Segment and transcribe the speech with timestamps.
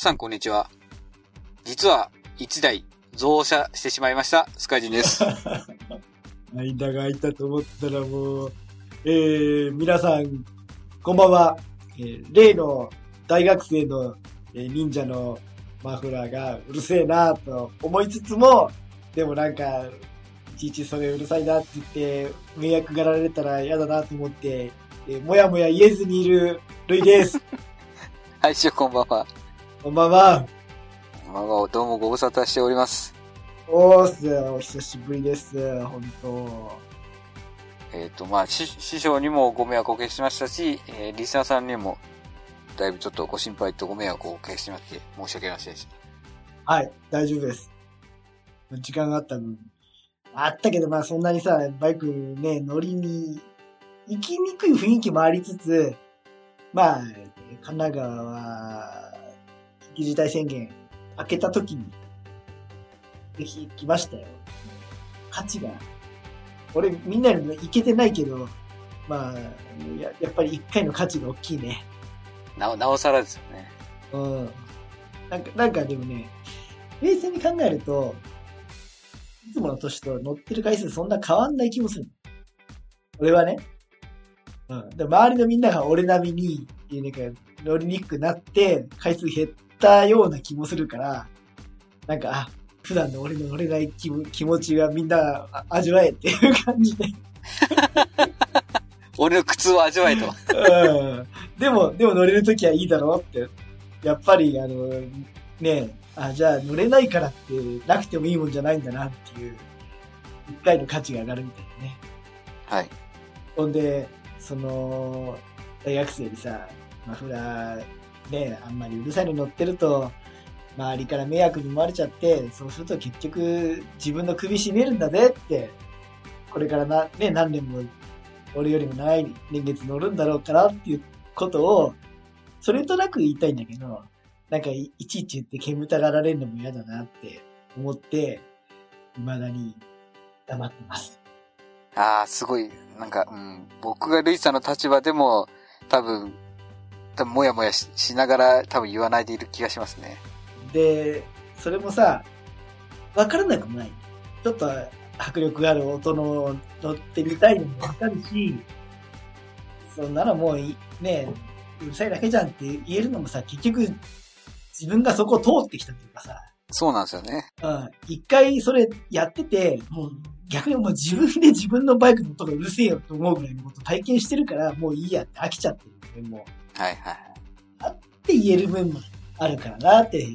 [0.00, 0.70] 皆さんこんにちは。
[1.62, 5.22] 実は、1台、増車してしまいました、スカイジンです。
[6.54, 8.52] 間が空いたと思ったらもう、
[9.04, 10.42] えー、皆さん、
[11.02, 11.58] こんばんは。
[11.98, 12.88] えー、例の
[13.28, 14.14] 大学生の、
[14.54, 15.38] えー忍者の
[15.82, 18.70] マフラーがうるせえなと思いつつも、
[19.14, 19.84] でもなんか、
[20.54, 24.72] いちいちそれうるさいなって言って、迷惑がられたら嫌だなと思って、
[25.06, 27.38] えーもやもや言えずにいるルイです。
[28.40, 29.39] はい、師匠こんばんは。
[29.82, 30.46] こんばんは。
[31.24, 33.14] こんばんは、どうもご無沙汰しております。
[33.66, 35.82] おーっす、お久しぶりです。
[35.86, 36.78] 本当
[37.94, 41.96] えっ、と、まあ、し師匠にもご迷惑をおかけしましたし、えーリスナーさんにも、
[42.76, 46.72] だいぶちょっとご心配とご迷惑をおかけしまして、申し訳ありませんでした。
[46.74, 47.72] はい、大丈夫です。
[48.70, 49.58] 時間があった分。
[50.34, 53.40] あったけど、まあそんなにさ、バイクね、乗りに
[54.08, 55.96] 行きにくい雰囲気もありつつ、
[56.74, 57.02] まあ、
[57.62, 59.09] 神奈川は、
[59.94, 60.70] 緊急事態宣言
[61.16, 61.84] 開けた時に、
[63.36, 64.26] ぜひ来ましたよ。
[65.30, 65.70] 価値が。
[66.74, 68.48] 俺、みんなよりも行けてないけど、
[69.08, 69.34] まあ、
[69.98, 71.84] ややっぱり一回の価値が大きいね。
[72.56, 73.70] なお、なおさらですよね。
[74.12, 74.50] うん。
[75.28, 76.28] なんか、なんかでもね、
[77.00, 78.14] 冷静に考えると、
[79.48, 82.06] いつもの年と乗ってる回数そんな変わんない気もする。
[83.18, 83.58] 俺はね。
[84.68, 84.90] うん。
[84.90, 89.48] で周りのみんなが俺並みに、なんか乗りにくくなって、回数減っ
[89.80, 91.26] たような気もするから、
[92.06, 92.48] なんか、あ、
[92.82, 97.06] 普段の俺の乗れない気も気持ちがみんなあ味わえっていう感じで。
[99.18, 100.26] 俺の苦痛を味わえと。
[100.26, 101.26] うん
[101.58, 103.48] でも、でも乗れるときはいいだろうって。
[104.02, 104.88] やっぱり、あの、
[105.60, 107.52] ねあ、じゃあ乗れないからって
[107.86, 109.54] なくてもいいもんじゃないんだなっていう、
[110.48, 111.96] 一回の価値が上がるみたいなね。
[112.66, 112.88] はい。
[113.56, 114.08] ほんで、
[114.38, 115.38] その、
[115.84, 116.68] 大学生にさ、
[117.06, 117.84] マフラー、
[118.30, 120.10] ね、あんまりうるさいの乗ってると、
[120.76, 125.70] 周りから迷惑に思われちゃって、そうすると結局自分の首絞めるんだぜって、
[126.50, 127.82] これからな、ね、何年も、
[128.54, 131.02] 俺よりも長い年月乗るんだろうからっていう
[131.34, 131.94] ことを、
[132.60, 134.02] それとなく言いたいんだけど、
[134.48, 137.40] なんかいちいち言って煙たがられるのも嫌だなって
[137.76, 138.40] 思って、
[139.14, 139.76] 未だに
[140.46, 141.20] 黙ってます。
[141.94, 145.48] ああ、すごい、なんか、うん、僕がルイさんの立場でも、
[145.88, 146.32] 多分、
[147.16, 150.16] 多分もやもやししながら多分言わないでいる気がしますね。
[150.72, 151.22] で、
[151.56, 152.22] それもさ、
[153.14, 153.92] わからなくもない。
[154.42, 154.70] ちょっと
[155.18, 158.58] 迫力がある音の乗ってみたいのもわかるし、
[159.94, 161.28] そんなのもういね、
[161.82, 163.80] うるさいだけじゃんって言えるのもさ、結局、
[164.78, 166.38] 自分がそこを通ってきたっていうかさ、
[166.72, 167.46] そうなんですよね。
[167.62, 170.10] うん、一回それやってて、もう
[170.48, 175.84] 逆にもう自分で自分のバイクの音がうるせえよと思うぐらいのこと体験してるから、もういいやって飽きちゃって
[176.16, 176.59] るもう。
[176.80, 177.90] はいはい。
[177.90, 179.00] って言える分も
[179.38, 180.26] あるからなって、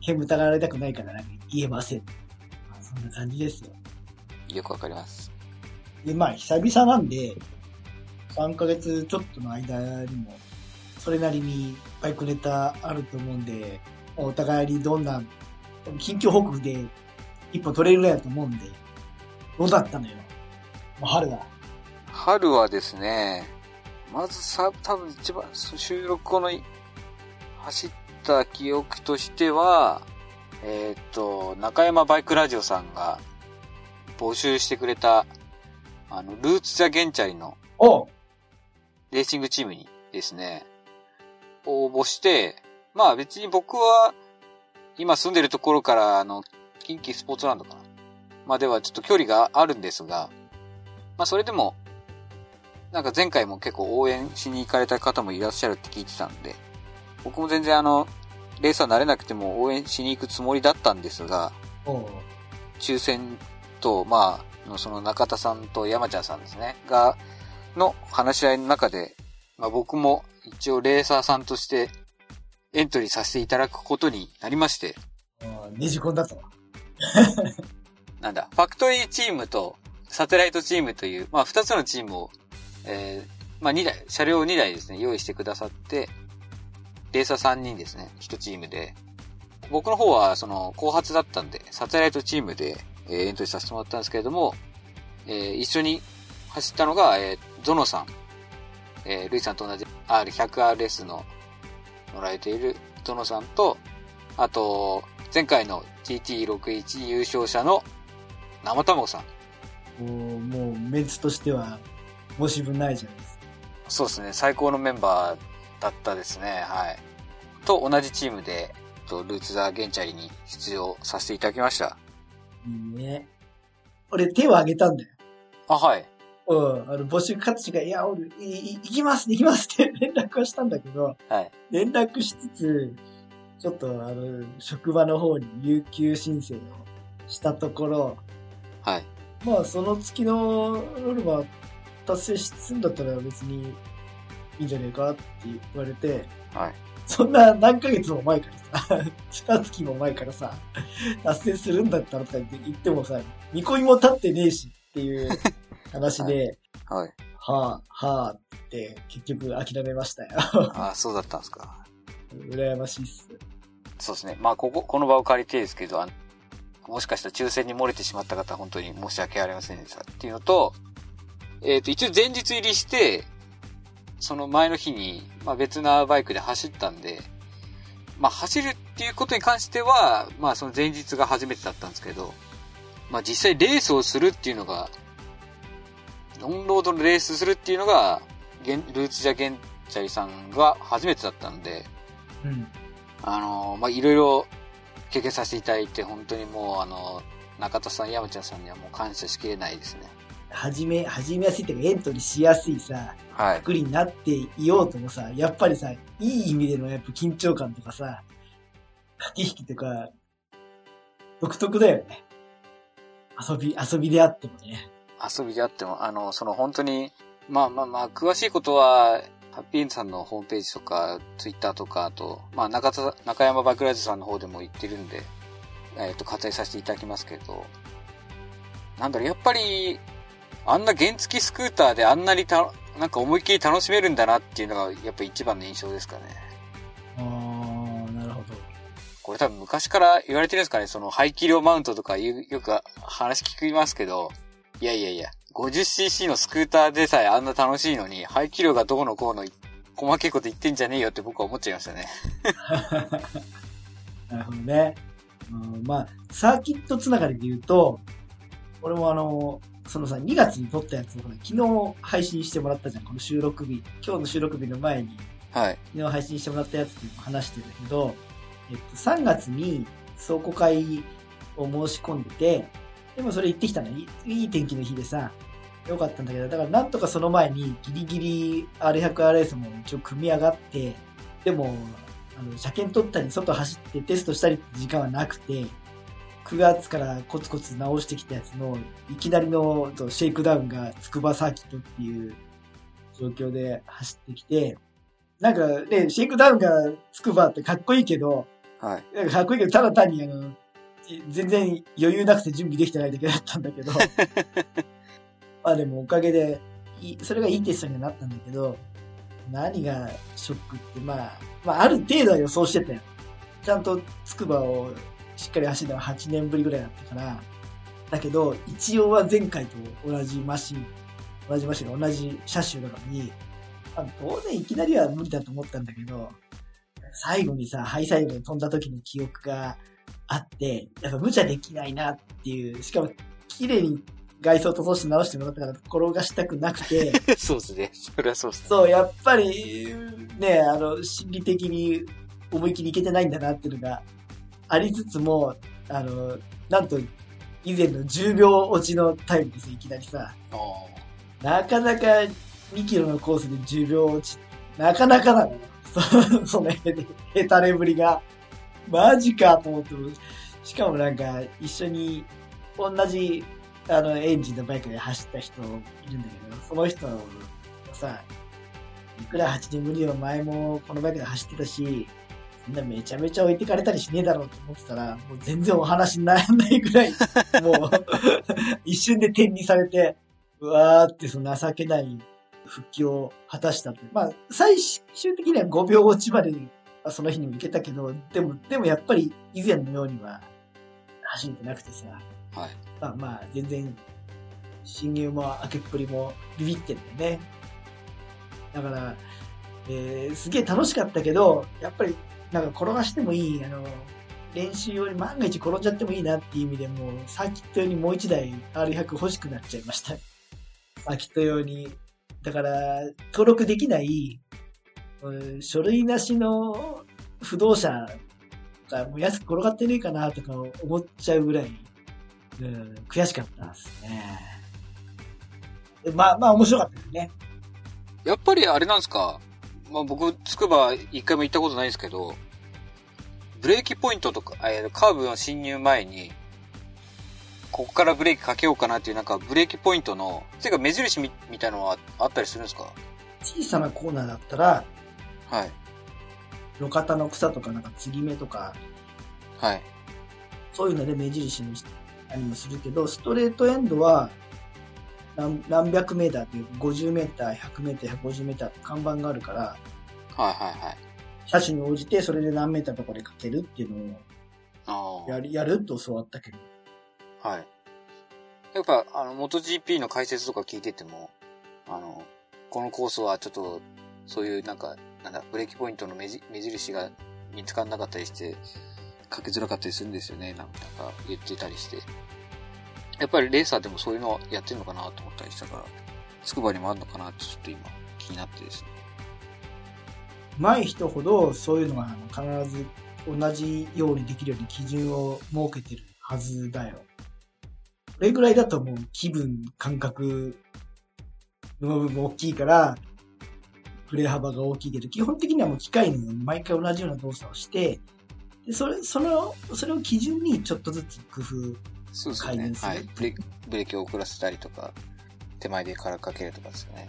[0.00, 1.98] 煙たがられたくないからなんか言えません。
[2.70, 3.70] まあ、そんな感じですよ。
[4.54, 5.32] よくわかります。
[6.04, 7.34] で、まあ、久々なんで、
[8.36, 10.36] 3ヶ月ちょっとの間にも、
[11.00, 13.80] それなりにバイクネタあると思うんで、
[14.16, 15.20] お互いにどんな、
[15.98, 16.86] 近況報告で
[17.52, 18.66] 一歩取れるぐらいだと思うんで、
[19.58, 20.14] どうだったのよ。
[21.00, 21.38] もう春だ。
[22.12, 23.53] 春はですね、
[24.14, 26.48] まずさ、多分一番収録後の
[27.62, 27.90] 走っ
[28.22, 30.02] た記憶としては、
[30.62, 33.18] えーっと、中山バイクラジオさんが
[34.16, 35.26] 募集してくれた、
[36.10, 38.06] あの、ルーツ・ザ・ゲンチャリのお
[39.10, 40.64] レーシングチームにですね、
[41.66, 42.54] 応募して、
[42.94, 44.14] まあ別に僕は、
[44.96, 46.44] 今住んでるところから、あの、
[46.84, 47.80] 近畿スポーツランドかな。
[48.46, 50.30] まあではちょっと距離があるんですが、
[51.18, 51.74] まあそれでも、
[52.94, 56.54] なんか前回も結構応援しに行かれた方もいらっしゃるって聞いてたんで、
[57.24, 58.06] 僕も全然あの、
[58.60, 61.50] レーサー慣れなくても応援しに行くつもりだったんですが、
[61.86, 62.08] お
[62.78, 63.36] 抽選
[63.80, 67.18] と、まあ、のその中田さんと山ちゃんさんですね、が、
[67.76, 69.16] の話し合いの中で、
[69.58, 71.90] まあ僕も一応レーサーさんとして
[72.72, 74.94] エントリーさせていただくことになりまして、
[75.42, 76.40] おねじ込んだと。
[78.22, 79.74] なんだ、ファクトリーチームと
[80.08, 82.30] サテライトチームという、まあ二つのチームを、
[82.86, 86.08] えー、まあ2台、車両2台ですね、用意してくださって、
[87.12, 88.94] レーサー3人ですね、1チームで。
[89.70, 92.76] 僕の方は、その、後発だったんで、サテライトチームで、
[93.06, 94.54] えーエントリーさせてもらったんですけれども、
[95.26, 96.02] えー一緒に
[96.50, 98.06] 走ったのが、えーゾノさん。
[99.06, 101.24] えールイさんと同じ R100RS の
[102.14, 103.76] 乗られているゾノさんと、
[104.36, 107.82] あと、前回の GT61 優勝者の
[108.64, 109.22] 生卵さ
[109.98, 110.04] ん。
[110.04, 111.78] もう、もう、メンツとしては、
[112.38, 113.44] 申し分ないじゃないですか。
[113.88, 116.98] そうですね、最高のメンバーだったですね、はい。
[117.66, 118.74] と同じチームで、
[119.08, 121.96] とルーツザ・ゲンチャリに出場させていただきました。
[122.66, 123.28] いいね。
[124.10, 125.10] 俺手を挙げたんだよ。
[125.68, 126.06] あ、はい。
[126.46, 126.90] うん。
[126.90, 131.50] あの、募集勝ちが、いや、俺、行きます、行きますって連絡はしたんだけど、はい。
[131.70, 132.94] 連絡しつつ、
[133.58, 136.58] ちょっとあの、職場の方に有給申請を
[137.26, 138.16] したところ、
[138.82, 139.04] はい。
[139.44, 141.44] まあ、その月のノルマ
[142.06, 143.74] 達成すんだったら別に
[144.58, 146.74] いいんじゃねえかって言われて、はい。
[147.06, 150.54] そんな何ヶ月も前からさ、二月も前からさ、
[151.22, 153.20] 達成するんだったらとか言って言ってもさ、
[153.52, 155.28] 見込みも立ってねえしっていう
[155.92, 156.58] 話で、
[156.88, 157.12] はい。
[157.36, 158.40] はあ、はあっ
[158.70, 160.30] て結局諦めましたよ。
[160.74, 161.84] あそうだったんですか。
[162.48, 163.28] 羨ましいっす。
[163.98, 164.36] そうですね。
[164.40, 166.12] まあ、ここ、この場を借りてですけど、あの
[166.88, 170.00] もしかしたら抽選に漏れてしまった方、本当に申し訳ありませんでした。
[170.00, 170.72] っていうのと、
[171.64, 173.24] えっ、と、一応前日入りして、
[174.20, 177.20] その前の日に、まあ別なバイクで走ったんで、
[178.18, 182.34] まあ走るっていうことに関しては、まあその前日が初めてだったんですけど、
[183.10, 184.90] まあ実際レースをするっていうのが、
[186.42, 188.20] オンロードのレースするっていうのが、
[188.64, 189.58] ルーツジャゲン
[189.88, 191.84] チャリさんが初めてだったんで、
[192.44, 192.66] うん。
[193.22, 194.46] あの、まあ、いろいろ
[195.10, 197.22] 経験させていただいて、本当にもう、あの、
[197.58, 200.02] 中田さん、山ちゃんさんにはもう感謝しきれないですね。
[200.54, 203.56] 始め、始めやすいっていうかエントリーしやすいさ、はい。
[203.58, 208.22] 作りになっていようともさ、やっぱりさ、いい意味でのやっぱ緊張感とかさ、
[209.18, 210.10] 駆け引きとか、
[211.40, 212.24] 独特だよね。
[213.48, 214.88] 遊び、遊びであってもね。
[215.38, 217.12] 遊びであっても、あの、その本当に、
[217.48, 219.20] まあまあまあ、詳しいことは、
[219.52, 225.22] ハッピーエンドさんのホームページとか、ツイッターとか、あと、まあ、中田、中山バイクライズさんの方でも言ってるんで、
[225.96, 227.64] えっ、と、割愛させていただきますけど、
[228.98, 230.00] なんだろう、やっぱり、
[230.66, 236.22] あんな原付スクーターであんなにた、なんか思いっきり楽しめるんだなっていうのが、やっぱ一番の印象ですかね。
[237.18, 238.54] あー、なるほど。
[239.22, 242.72] これ多分昔から言われてるんですかね、その排気量マウントとかよよく
[243.02, 244.30] 話聞きますけど、
[244.80, 249.44] いやいやいや、50cc のスクーターでさえあんな楽しいのに、排気量がどうのこうの
[249.96, 252.06] 細けいこと言ってんじゃねえよって僕は思っちゃいましたね。
[254.30, 254.94] なるほどね。
[255.50, 258.00] うん、まあ、サーキットつながりで言うと、
[258.82, 263.82] 俺もあの、そのさ、2月に撮ったやつをほら昨日配信してもらったじゃん、この収録日。
[264.04, 265.16] 今日の収録日の前に、
[265.52, 265.78] はい。
[265.92, 268.14] 昨日配信してもらったやつでも話してるんだけど、
[268.70, 269.86] えっと、3月に
[270.26, 271.04] 倉庫会
[271.56, 272.66] を申し込んでて、
[273.16, 275.30] でもそれ行ってきたのいいいい天気の日でさ、
[275.88, 280.96] よかったんだけど、だからなんとかその前にギリギリ R100RS も一応組み上がって、
[281.44, 281.74] でも、
[282.38, 285.66] あの、車検取ったり外走ってテストしたりって時間はなくて、
[286.44, 288.76] 9月からコツコツ直してきたやつの、
[289.10, 292.34] いきなりのとシェイクダウンが筑波サーキットっていう
[293.18, 294.78] 状況で走ってきて、
[295.40, 296.70] なんかね、シェイクダウンが
[297.12, 298.46] 筑波ってかっこいいけど、
[298.78, 299.16] はい。
[299.16, 300.54] なんかかっこいいけど、ただ単にあの、
[301.30, 303.92] 全然余裕なくて準備できてないだけだったんだけど、
[305.64, 306.60] まあでもおかげで、
[307.22, 308.76] それがいいテストにはなったんだけど、
[309.50, 313.00] 何がショックって、まあ、まあある程度は予想してたよ。
[313.62, 314.90] ちゃんと筑波を
[315.36, 317.40] しっかり走るのは8年ぶりぐらいだったから、
[318.10, 319.76] だけど、一応は前回と
[320.06, 320.86] 同じマシン、
[321.48, 323.32] 同じマシン、同じ車種なのに、
[323.96, 326.30] まあ、当然いきなりは無理だと思ったんだけど、
[327.12, 329.76] 最後にさ、ハイサイドで飛んだ時の記憶が
[330.26, 333.10] あって、やっぱ無茶できないなっていう、しかも
[333.48, 334.02] 綺麗に
[334.40, 337.90] 外装として直してもらったから転がしたくなくて、 そうですね。
[337.92, 338.68] それはそうですね。
[338.68, 339.94] そう、やっぱり、
[340.38, 342.04] ね、あの、心理的に
[342.50, 344.02] 思い切りいけてないんだなっていうのが
[344.68, 345.54] ありつつも、
[345.88, 346.98] あの、なんと、
[347.64, 350.34] 以前の10秒落ちのタイムですよ、いきなりさ。
[350.52, 350.88] お
[351.44, 352.06] なかなか
[352.72, 354.38] 2キロのコースで10秒落ち、
[354.78, 355.58] なかなかなのよ。
[355.94, 356.00] そ
[356.46, 356.76] そのへ
[357.34, 358.20] へたれぶりが。
[358.90, 359.94] マジかと思って、
[360.62, 362.24] しかもなんか、一緒に
[362.76, 363.44] 同じ、
[363.88, 367.14] あの、エンジンのバイクで走った人いるんだけど、その人が
[367.92, 368.22] さ、
[369.20, 372.06] いくら8年ぶりよ、前もこのバイクで走ってたし、
[372.66, 377.12] そんなめちゃめちゃ置いてかれたりしねえだろうと思ってたら、もう全然お話にならないぐらい、
[377.62, 377.90] もう、
[378.84, 380.16] 一瞬で点にされて、
[380.60, 382.18] うわーってその情けない
[382.64, 384.00] 復帰を果たしたと。
[384.12, 386.52] まあ、最終的には5秒落ちまで
[387.10, 390.40] その日にも行けたけど、でも、でもやっぱり以前のようには
[391.22, 392.06] 走ってなくてさ、
[392.58, 392.70] はい。
[393.00, 393.96] まあまあ、全然、
[394.84, 397.40] 侵入も開けっぷりもビビってんだよね。
[398.72, 399.14] だから、
[399.88, 402.16] えーすげえ楽しかったけど、やっぱり、
[402.54, 403.84] なんか転がしてもいい、あの、
[404.54, 410.10] 練習より万が一転んじゃってもいいなっていう意味でもう、サーキット用にもう一台 R100 欲しくなっちゃいました。
[410.10, 411.92] サーキット用に。
[412.42, 414.40] だから、登録できない、
[415.22, 417.00] うん書類なしの
[417.42, 418.06] 不動車
[418.90, 421.70] がもう安く転がってねえかなとか思っちゃうぐらい、
[422.60, 424.38] うん、悔しかったですね。
[426.14, 427.30] まあまあ面白かったですね。
[428.22, 429.40] やっぱりあれなんですか？
[429.90, 432.34] まあ僕、つくば一回も行ったことないんですけど、
[433.64, 436.30] ブレーキポイントとか、えー、カーブの侵入前に、
[437.72, 442.92] ここからブレーキかけようかなっていうなんかブレーキポイントの、ていうか目印みみたいなのはあったりするんですか？
[443.42, 444.84] 小さなコーナーだったら、
[445.48, 445.70] はい。
[446.78, 448.74] 路肩の草とかなんか継ぎ目とか、
[449.56, 449.82] はい。
[450.74, 451.82] そういうので目印にし
[452.28, 454.28] たりもするけど、ストレートエンドは
[455.36, 459.76] 何何百メーターっていう50メーター、100メーター、150メーターって看板があるから、
[460.36, 460.96] はいはいはい。
[461.46, 466.58] 車種に応じてそれで何メーターとかでかけるっていうのをやる、やると教わったけど。
[467.42, 467.66] はい。
[468.74, 471.30] やっぱ、あの、元 GP の解説とか聞いてても、
[471.86, 472.22] あの、
[472.70, 473.80] このコースはちょっと、
[474.26, 477.10] そういうなんか、なんだ、ブレーキポイントの目印が
[477.54, 478.56] 見つからなかったりして、
[479.30, 481.98] かけづらかったりするんですよね、なんか言ってたりして。
[483.18, 485.84] やっぱりレーサーでもそういうのやってるのかなと思ったりしたから、
[486.42, 487.80] つくばにもあるのかなってちょっと今
[488.18, 488.88] 気になってですね。
[490.58, 492.86] 上手い人ほどそういうのが必ず
[493.26, 496.96] 同じようにできるように基準を設けてるはずだよ。
[498.16, 500.56] これぐらいだともう気分、感覚
[501.80, 502.94] の部分も大きいから、
[504.06, 507.98] 振れ幅が大きいけど、基本的にはもう機械に毎回同じような動作をして、
[508.66, 513.08] でそれ、その、それを基準にちょっとずつ工夫、改善する。
[513.16, 513.34] ブレ
[513.68, 514.92] ブレーキを遅らせたりとか、
[515.58, 517.08] 手前でからかけるとかですよね。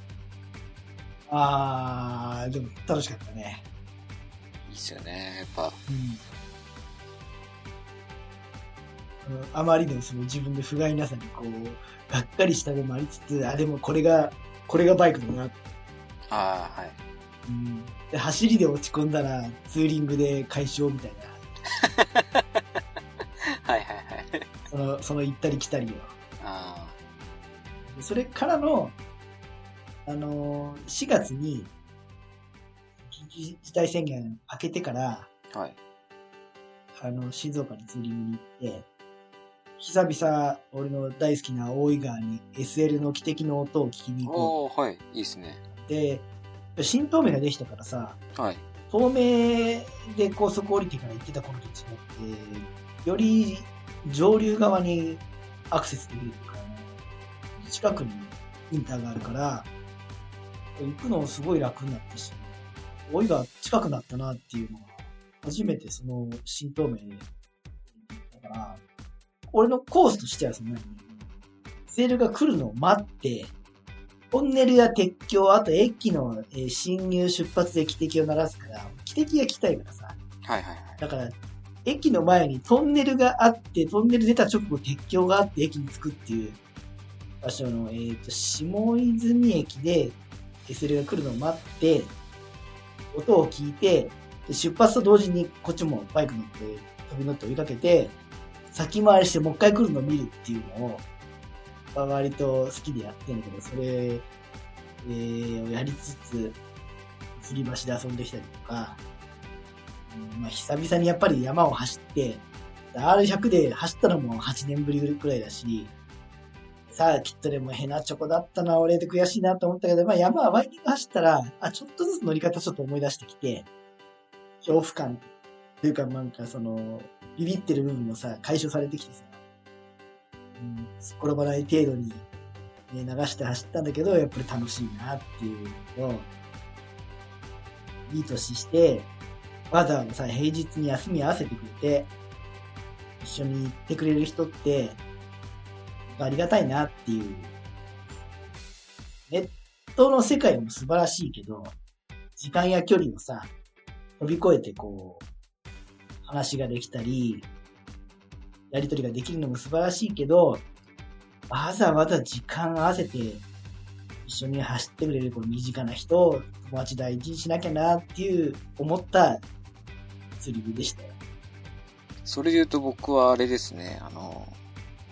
[1.32, 3.63] あー、でも楽しかったね。
[4.70, 5.74] いいっすよね、やっぱ。
[5.89, 5.96] うん。
[9.53, 14.32] あまりのその自分で不甲斐なさにこう、がっかりしたのもありつつ、あ、でもこれが、
[14.67, 15.44] これがバイクだな。
[16.29, 16.91] ああ、はい。
[17.50, 17.84] うん。
[18.12, 22.44] で、走りで落ち込んだら、ツーリングで解消みたいな。
[23.74, 24.05] はいはいはい。
[24.70, 25.89] その、その行ったり来たりを。
[26.44, 28.01] ああ。
[28.01, 28.91] それからの、
[30.07, 31.65] あのー、4月に、
[33.12, 35.75] 緊急事態宣言明けてから、はい。
[37.01, 38.83] あの、静岡にツーリングに行って、
[39.79, 44.81] 久々、俺の大好きな大井川に SL の汽笛の音を聞きに行こう。
[44.81, 44.97] はい。
[45.13, 45.57] いいっすね。
[45.88, 46.19] で、
[46.81, 48.57] 新東名ができたからさ、はい。
[48.91, 49.85] 東名
[50.15, 51.74] で高速降りてから行ってた頃と違っ
[53.03, 53.57] て、より
[54.12, 55.17] 上流側に
[55.69, 56.57] アクセスできるか
[57.63, 58.12] ら、近くに
[58.71, 59.63] インターがあるから、
[60.79, 62.32] 行くのすごい楽になったし、
[63.12, 64.86] 老いが近くなったなっていうのが、
[65.44, 66.98] 初めてその新東名
[68.41, 68.75] だから、
[69.53, 70.75] 俺のコースとしてはその、
[71.88, 73.46] セールが来るのを待って、
[74.32, 80.15] トンネルや鉄橋、あと駅の、えー、侵入出発で汽笛を鳴らすから、汽笛が来たいからさ。
[80.41, 81.00] はいはいはい。
[81.00, 81.29] だから、
[81.86, 86.51] 駅の前にトンネルがあって、トンネル出た直後鉄橋があって駅に着くっていう
[87.41, 90.12] 場所の、えっ、ー、と、下泉駅で
[90.69, 92.03] SL が来るのを待って、
[93.15, 94.10] 音を聞いて、
[94.50, 96.60] 出発と同時にこっちもバイク乗って
[97.10, 98.10] 飛び乗って追いかけて、
[98.72, 101.00] 先回りしてもう一回来るのを見るっていうのを、
[101.95, 106.51] 割と好きでやってんだけど、それ、えー、をやりつつ、
[107.43, 108.98] 吊り橋で遊んできたりとか、
[110.36, 112.38] うん、まあ、久々にやっぱり山を走って、
[112.95, 115.88] R100 で走ったのも8年ぶりくらいだし、
[116.96, 123.66] さあ、きっとでもヘナチョコだったな、俺で悔しいなと思ったけど、まあ山はワイキング走ったら、あ、ちょっとずつ乗り方ちょっと思い出してきて、
[124.60, 125.20] 恐怖感
[125.82, 127.02] というかなんかその、
[127.38, 129.24] ビビってる部分もさ、解消されてきてさ、
[130.62, 130.88] うん、
[131.20, 132.14] 転ばない程度に、ね、
[132.94, 136.14] 流して走ったんだけど、やっぱり楽しいなっていうのを、
[138.14, 139.02] いい年して、
[139.70, 142.06] わざわざさ、平日に休み合わせてくれて、
[143.22, 144.92] 一緒に行ってくれる人って、
[146.24, 147.36] ありがたいなっていう。
[149.31, 149.50] ネッ
[149.95, 151.63] トの世界も素晴らしいけど、
[152.36, 153.43] 時間や距離をさ、
[154.19, 155.25] 飛び越えてこう、
[156.25, 157.43] 話ができたり、
[158.72, 160.60] やりとりができるのも素晴らしいけど、
[161.50, 163.17] わざわざ時間合わせて
[164.25, 169.39] 一緒に走ってくれるこの身近な人を友達大事にしなきゃなっていう思った
[170.39, 171.10] 釣り火でしたよ。
[172.24, 174.48] それで言うと僕はあれですね、あの、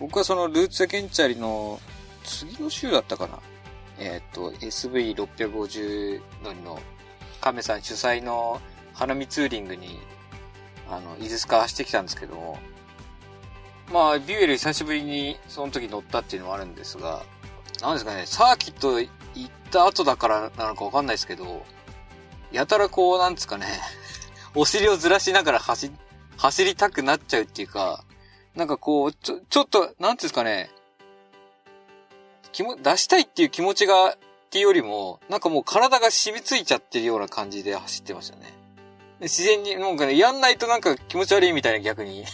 [0.04, 1.80] 僕はそのルーツやケンチャリの
[2.24, 3.38] 次の週だったかな。
[3.98, 6.78] えっ、ー、と、SV650 乗りの
[7.40, 8.60] 亀さん主催の
[8.92, 10.00] 花見ツーリングに、
[10.90, 12.58] あの、伊豆スカ走ってきたんですけども、
[13.90, 17.22] まあ、ビュエル久しぶりにその時乗ったっていうのはあるんですが、
[17.80, 19.10] なんですかね、サーキット行っ
[19.70, 21.64] た後だからなのかわかんないですけど、
[22.52, 23.66] やたらこう、なんですかね、
[24.54, 25.90] お尻をずらしながら走、
[26.36, 28.03] 走りたくなっちゃうっていうか、
[28.56, 30.70] なんかこう、ちょ、ちょっと、なんていうんですかね、
[32.52, 34.16] 気も、出したいっていう気持ちが、っ
[34.50, 38.52] ていうよりも、なんかもう体が染みついちゃってるような感じで走ってましたね。
[39.20, 42.24] 自然に、なんかね、やんないとなんか気持ち悪いみたいな逆に。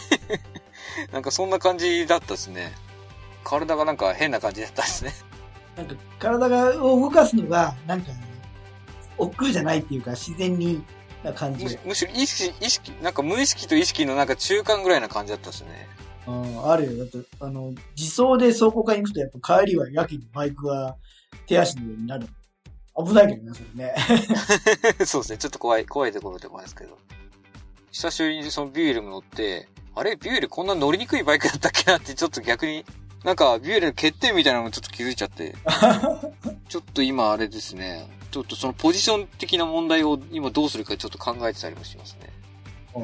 [1.11, 2.73] なんかそんな感じだったですね。
[3.43, 5.13] 体がなんか変な感じだったですね。
[5.75, 8.11] なんか体がを動かすのが、なんか、
[9.17, 10.83] 億劫じゃないっていうか、自然に
[11.23, 11.79] な感じむ。
[11.85, 15.87] むしろ意識、意識、なんか無意識と意識のなんか中間ぐらいな感じだったですね。
[16.27, 16.97] ああるよ。
[16.97, 20.95] だって、あの、自走で走行会に行くと、やっぱ帰りはやけにバイクは
[21.47, 22.27] 手足のようになる。
[22.95, 23.95] 危ないけどね、それね。
[25.05, 25.37] そうですね。
[25.37, 26.97] ちょっと怖い、怖いところでもあるんですけど。
[27.91, 30.15] 久しぶりにそのビュールも乗って、あれ？
[30.15, 32.85] ビュールこんな乗りにくいバイクだったっけなってちょっと逆に、
[33.23, 35.55] なんかビュールの欠点みたいなのもちょっと気づいちゃって。
[36.69, 38.07] ちょっと今あれですね。
[38.31, 42.29] ちょっとそのポジション的な問題を今どうするかちょっと考えてたりもしますね。
[42.95, 42.99] あ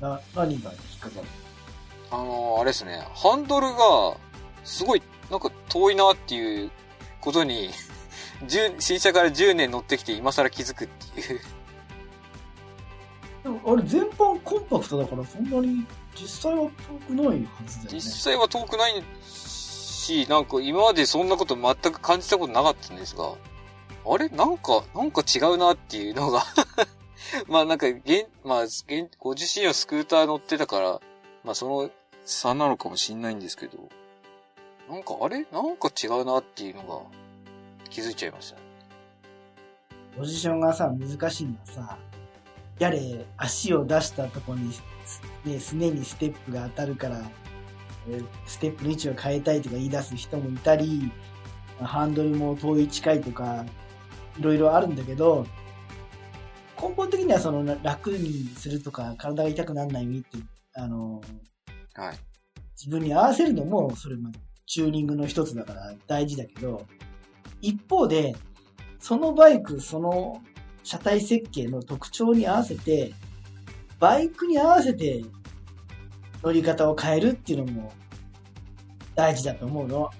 [0.00, 1.26] あ、な、何が引っかかる？
[2.16, 3.06] あのー、あれですね。
[3.14, 4.16] ハンドルが、
[4.64, 6.70] すごい、なんか遠いなっていう
[7.20, 7.70] ことに
[8.78, 11.40] 新車から10年乗ってきて今更気づくっていう
[13.42, 16.70] でもあれ全般コンパクトだからそんなに実際は遠
[17.06, 17.34] くないは
[17.66, 17.94] ずだよね。
[17.94, 23.34] 実際は遠くないし、なんか今までそんなこと全く感じたことなかったんですが、
[24.08, 26.44] あれなんか、なんか違うなっていうのが
[27.46, 31.00] まあなんか、現、まあ、現、ご自身はスクーター乗ってたから、
[31.44, 31.90] まあその
[32.26, 33.78] 差なのかもしんないんですけど、
[34.90, 35.46] なんかあれ？
[35.52, 37.00] なんか違うなっていうのが
[37.88, 38.58] 気づいちゃいました。
[40.18, 41.98] ポジションがさ、難しいのはさ、
[42.78, 44.70] やれ、足を出したとこに、
[45.44, 47.22] ね、すねにステップが当たるから、
[48.46, 51.12] ステップの位置を変えたいとか言い出す人もいたり、
[51.80, 53.64] ハンドルも遠い近いとか、
[54.38, 55.46] いろいろあるんだけど、
[56.80, 60.38] 根本的にはその楽にするとか、体が痛くならないようにって、
[60.74, 61.20] あの、
[61.96, 62.18] はい。
[62.76, 64.30] 自分に合わせるのも、それも
[64.66, 66.86] チューニングの一つだから大事だけど、
[67.62, 68.36] 一方で、
[68.98, 70.42] そのバイク、その
[70.82, 73.14] 車体設計の特徴に合わせて、
[73.98, 75.24] バイクに合わせて
[76.42, 77.92] 乗り方を変えるっていうのも
[79.14, 80.10] 大事だと思うの。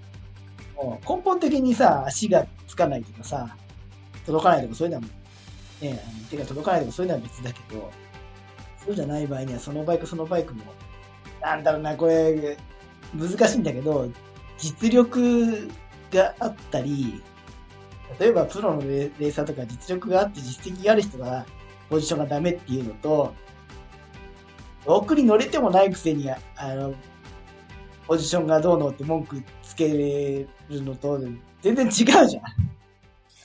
[0.76, 3.56] もう根本的にさ、足がつかないとかさ、
[4.24, 5.06] 届かないとかそういうのは
[5.80, 7.90] ね、手が届かないとかそういうのは別だけど、
[8.84, 10.62] そうじゃない場合にはそのバイクそのバイクも、
[11.46, 12.56] なんだろうな、これ、
[13.14, 14.09] 難しいんだけど、
[14.59, 15.68] 実力
[16.12, 17.22] があったり、
[18.18, 21.46] 例えばプロのレーサーとか実力があって実績がある人が
[21.88, 23.32] ポジションがダメっていうのと、
[24.87, 26.38] 奥に乗れてもないくせに、あ
[26.74, 26.94] の、
[28.09, 30.48] ポジションがどうのって文句つける
[30.82, 31.20] のと、
[31.62, 32.28] 全然違うじゃん。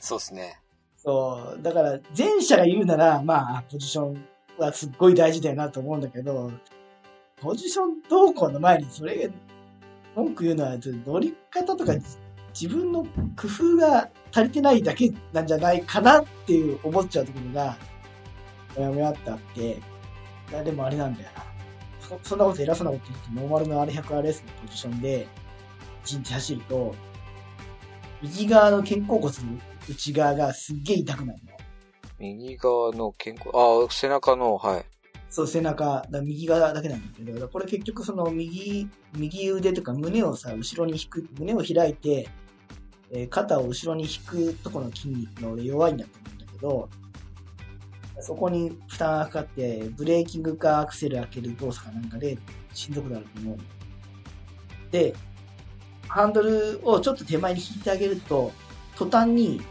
[0.00, 0.60] そうですね。
[0.96, 1.62] そう。
[1.62, 4.24] だから、前者が言うなら、まあ、ポジション
[4.58, 6.50] はすっごい大事だよなと思うんだけど、
[7.42, 9.28] ポジション動向の前にそれ、
[10.14, 11.94] 文句言うのは、乗り方とか
[12.54, 13.04] 自分の
[13.36, 17.76] 工夫が足りてないだけなんじゃないかなっていう思っちゃうところが、
[18.76, 19.60] もやもやってあって、
[20.50, 21.44] いや、でもあれなんだよな。
[22.00, 25.26] そそんなこと偉そうなこと言って、ノーマルの R100RS のポジションで、
[26.04, 26.94] 1日走ると、
[28.22, 29.32] 右側の肩甲骨の
[29.88, 31.52] 内側がすっげえ痛くなるの。
[32.20, 34.91] 右側の肩甲、ああ、背中の、はい。
[35.32, 42.28] そう、背中、だ右側だけなんだけど、これ結局その右、右腕とか胸をさ、後ろに引く、胸を開いて、
[43.10, 46.88] えー、肩を後ろに引くとこの筋肉が俺弱いんだと思うんだけど、
[48.20, 52.36] そこに負担がかかって、ブレーキングかアクセル開ける動作かなんかで
[52.74, 53.58] しんどくなると思う。
[54.90, 55.14] で、
[56.08, 58.52] ハンドルをちょっと手前に引いてあげると、
[58.98, 59.62] 途端に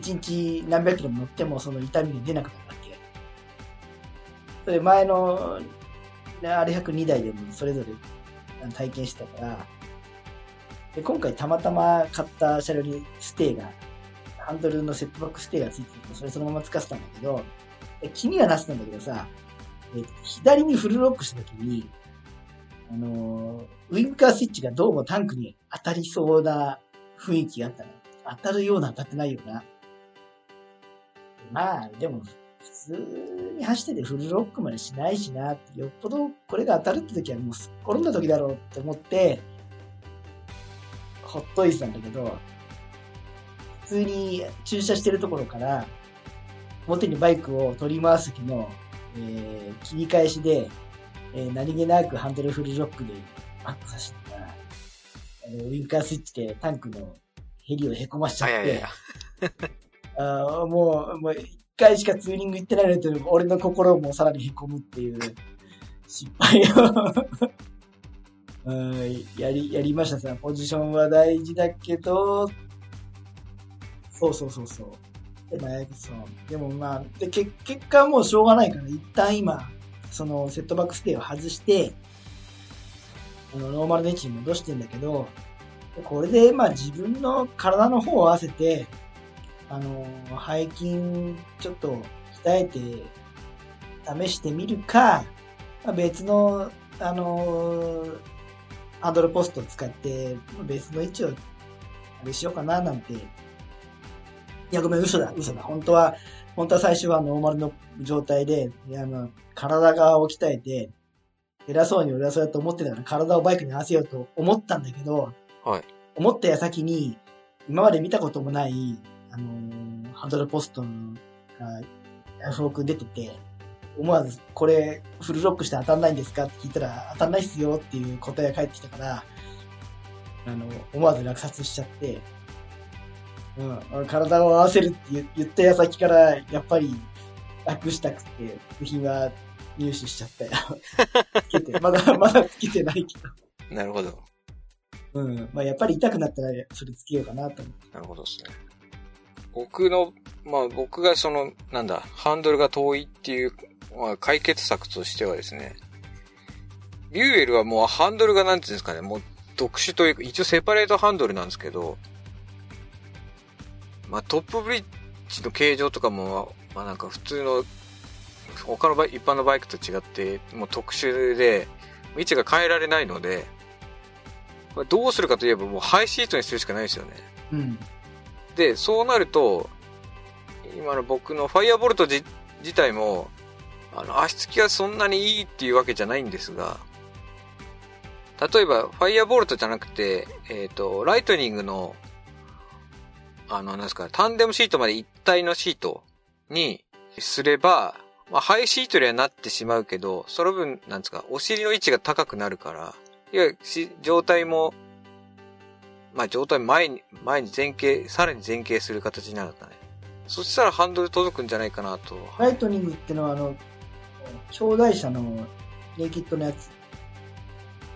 [0.00, 2.67] 1日何百キロも乗ってもその痛みが出なくなる。
[4.68, 5.58] それ前の
[6.42, 7.86] R102 台でもそれぞれ
[8.74, 9.66] 体験してたから、
[10.94, 13.70] で今回たまたま買った車両にステーが、
[14.36, 17.42] ハンドルのセットバックステーがついてて、それそのまま使ってたんだけど、
[18.12, 19.26] 気にはなってたんだけどさ、
[20.22, 21.88] 左にフルロックした時に、
[22.90, 26.78] あのウィンカースイッチがどうもタンクに当たりそうな
[27.18, 27.90] 雰囲気があったの。
[28.36, 29.64] 当たるような当たってないような。
[31.52, 32.20] まあ、でも、
[32.68, 39.40] 普通に走っててフルロックまでしないしなって、よっぽどこれが当たるって時はもうすっ転んだ時だろうって思って、
[41.22, 42.38] ほっといてたんだけど、
[43.82, 45.86] 普通に駐車してるところから、
[46.86, 48.68] 表にバイクを取り回す時の、
[49.16, 50.68] えー、切り返しで、
[51.34, 53.12] えー、何気なくハンドルフルロックで
[53.64, 54.54] バックさせたら、
[55.50, 57.14] ウィンカースイッチでタンクの
[57.62, 58.82] ヘリをへこましちゃって、
[60.16, 65.18] あーもう、もう一回しかツーリング行ってないのって、俺の心もさらに凹むっていう
[66.06, 66.64] 失敗を
[68.70, 70.34] うんやり、やりましたさ。
[70.34, 72.50] ポジションは大事だけど、
[74.10, 74.92] そうそうそうそ
[75.50, 75.56] う。
[75.56, 76.50] で、まあ、そう。
[76.50, 79.70] でもまあ、で、け結果はもうしょうがないから、一旦今、
[80.10, 81.92] そのセットバックステイを外して、
[83.54, 85.26] あの、ノーマルの位置に戻してんだけど、
[86.04, 88.86] これで、まあ自分の体の方を合わせて、
[89.70, 90.06] あの、
[90.46, 92.02] 背筋ちょっと
[92.44, 92.80] 鍛えて
[94.22, 95.24] 試してみるか、
[95.84, 98.04] まあ、別の、あの、
[99.00, 101.32] ハンドルポストを使って、別の位置を、あ
[102.24, 103.12] れしようかな、なんて。
[103.12, 103.18] い
[104.72, 105.62] や、ごめん、嘘だ、嘘だ。
[105.62, 106.14] 本当は、
[106.56, 110.90] 本当は最初はノーマルの状態で、いやあの、体側を鍛えて、
[111.68, 115.32] 偉そうに俺はそうやって思ってたから体をバイクに合わせようと思ったんだけど、
[115.64, 115.84] はい。
[116.16, 117.16] 思った矢先に、
[117.68, 118.98] 今まで見たこともない、
[119.30, 120.88] あのーハンドルポストが、
[122.40, 123.36] ヤフオク出てて、
[123.96, 126.44] 思わず、これ、フルロックして当たんないんですか？
[126.44, 129.24] って聞いたら、当たんないっすよっていう答えが返ってきたから、
[130.46, 132.20] あの、思わず落札しちゃって、
[133.92, 136.94] うん、体を合わせるって言言った矢先から、やっぱり、
[137.64, 139.30] 楽したくて、部品は
[139.76, 140.50] 入手しちゃったよ。
[141.48, 143.74] つけて、 まだ、まだつけてないけど。
[143.74, 144.18] なるほど。
[145.14, 145.48] うん。
[145.52, 147.94] まあ、やっぱり痛くなったら、それつけようかなと思って。
[147.94, 148.67] なるほどですね。
[149.58, 150.12] 僕の、
[150.44, 153.52] まあ僕がその、なんだ、ハンドルが遠いっていう、
[153.96, 155.74] まあ解決策としてはですね、
[157.10, 159.22] ビューエルはもうハンドルがなんていうんですかね、もう
[159.56, 161.98] 特殊というか、一応セパレートハンドルなんですけど、
[164.08, 164.84] まあトップブリッ
[165.28, 167.64] ジの形状とかも、まあなんか普通の、
[168.64, 171.66] 他のバイ一般のバイクと違って、もう特殊で、
[172.16, 173.44] 位置が変えられないので、
[174.76, 177.12] まあどうするかといえばもうハイシートにするしかないですよね。
[177.52, 177.78] うん。
[178.58, 179.70] で、そうなると、
[180.76, 182.24] 今の僕のファイアボルト自
[182.74, 183.30] 体も、
[183.94, 186.76] あの、足つきがそんなにいいっていうわけじゃないんですが、
[188.52, 191.94] 例えば、ファイアボルトじゃなくて、えっ、と、ライトニングの、
[193.48, 196.02] あの、なんですか、タンデムシートまで一体のシート
[196.50, 196.84] に
[197.18, 197.94] すれば、
[198.32, 202.94] まあ、ハイシートにはなってしまうけど、その分、なんですか、お尻の位置が高くなるから、
[203.32, 204.74] いや、し状態も、
[206.18, 209.76] まあ、状態前に、前に前傾、さらに前傾する形になるんだね。
[210.26, 212.18] そしたらハンドル届くんじゃないかなと。
[212.40, 213.54] ライトニングってのは、あの、
[214.50, 215.46] 兄弟車の
[215.96, 216.70] ネイキッドのやつ。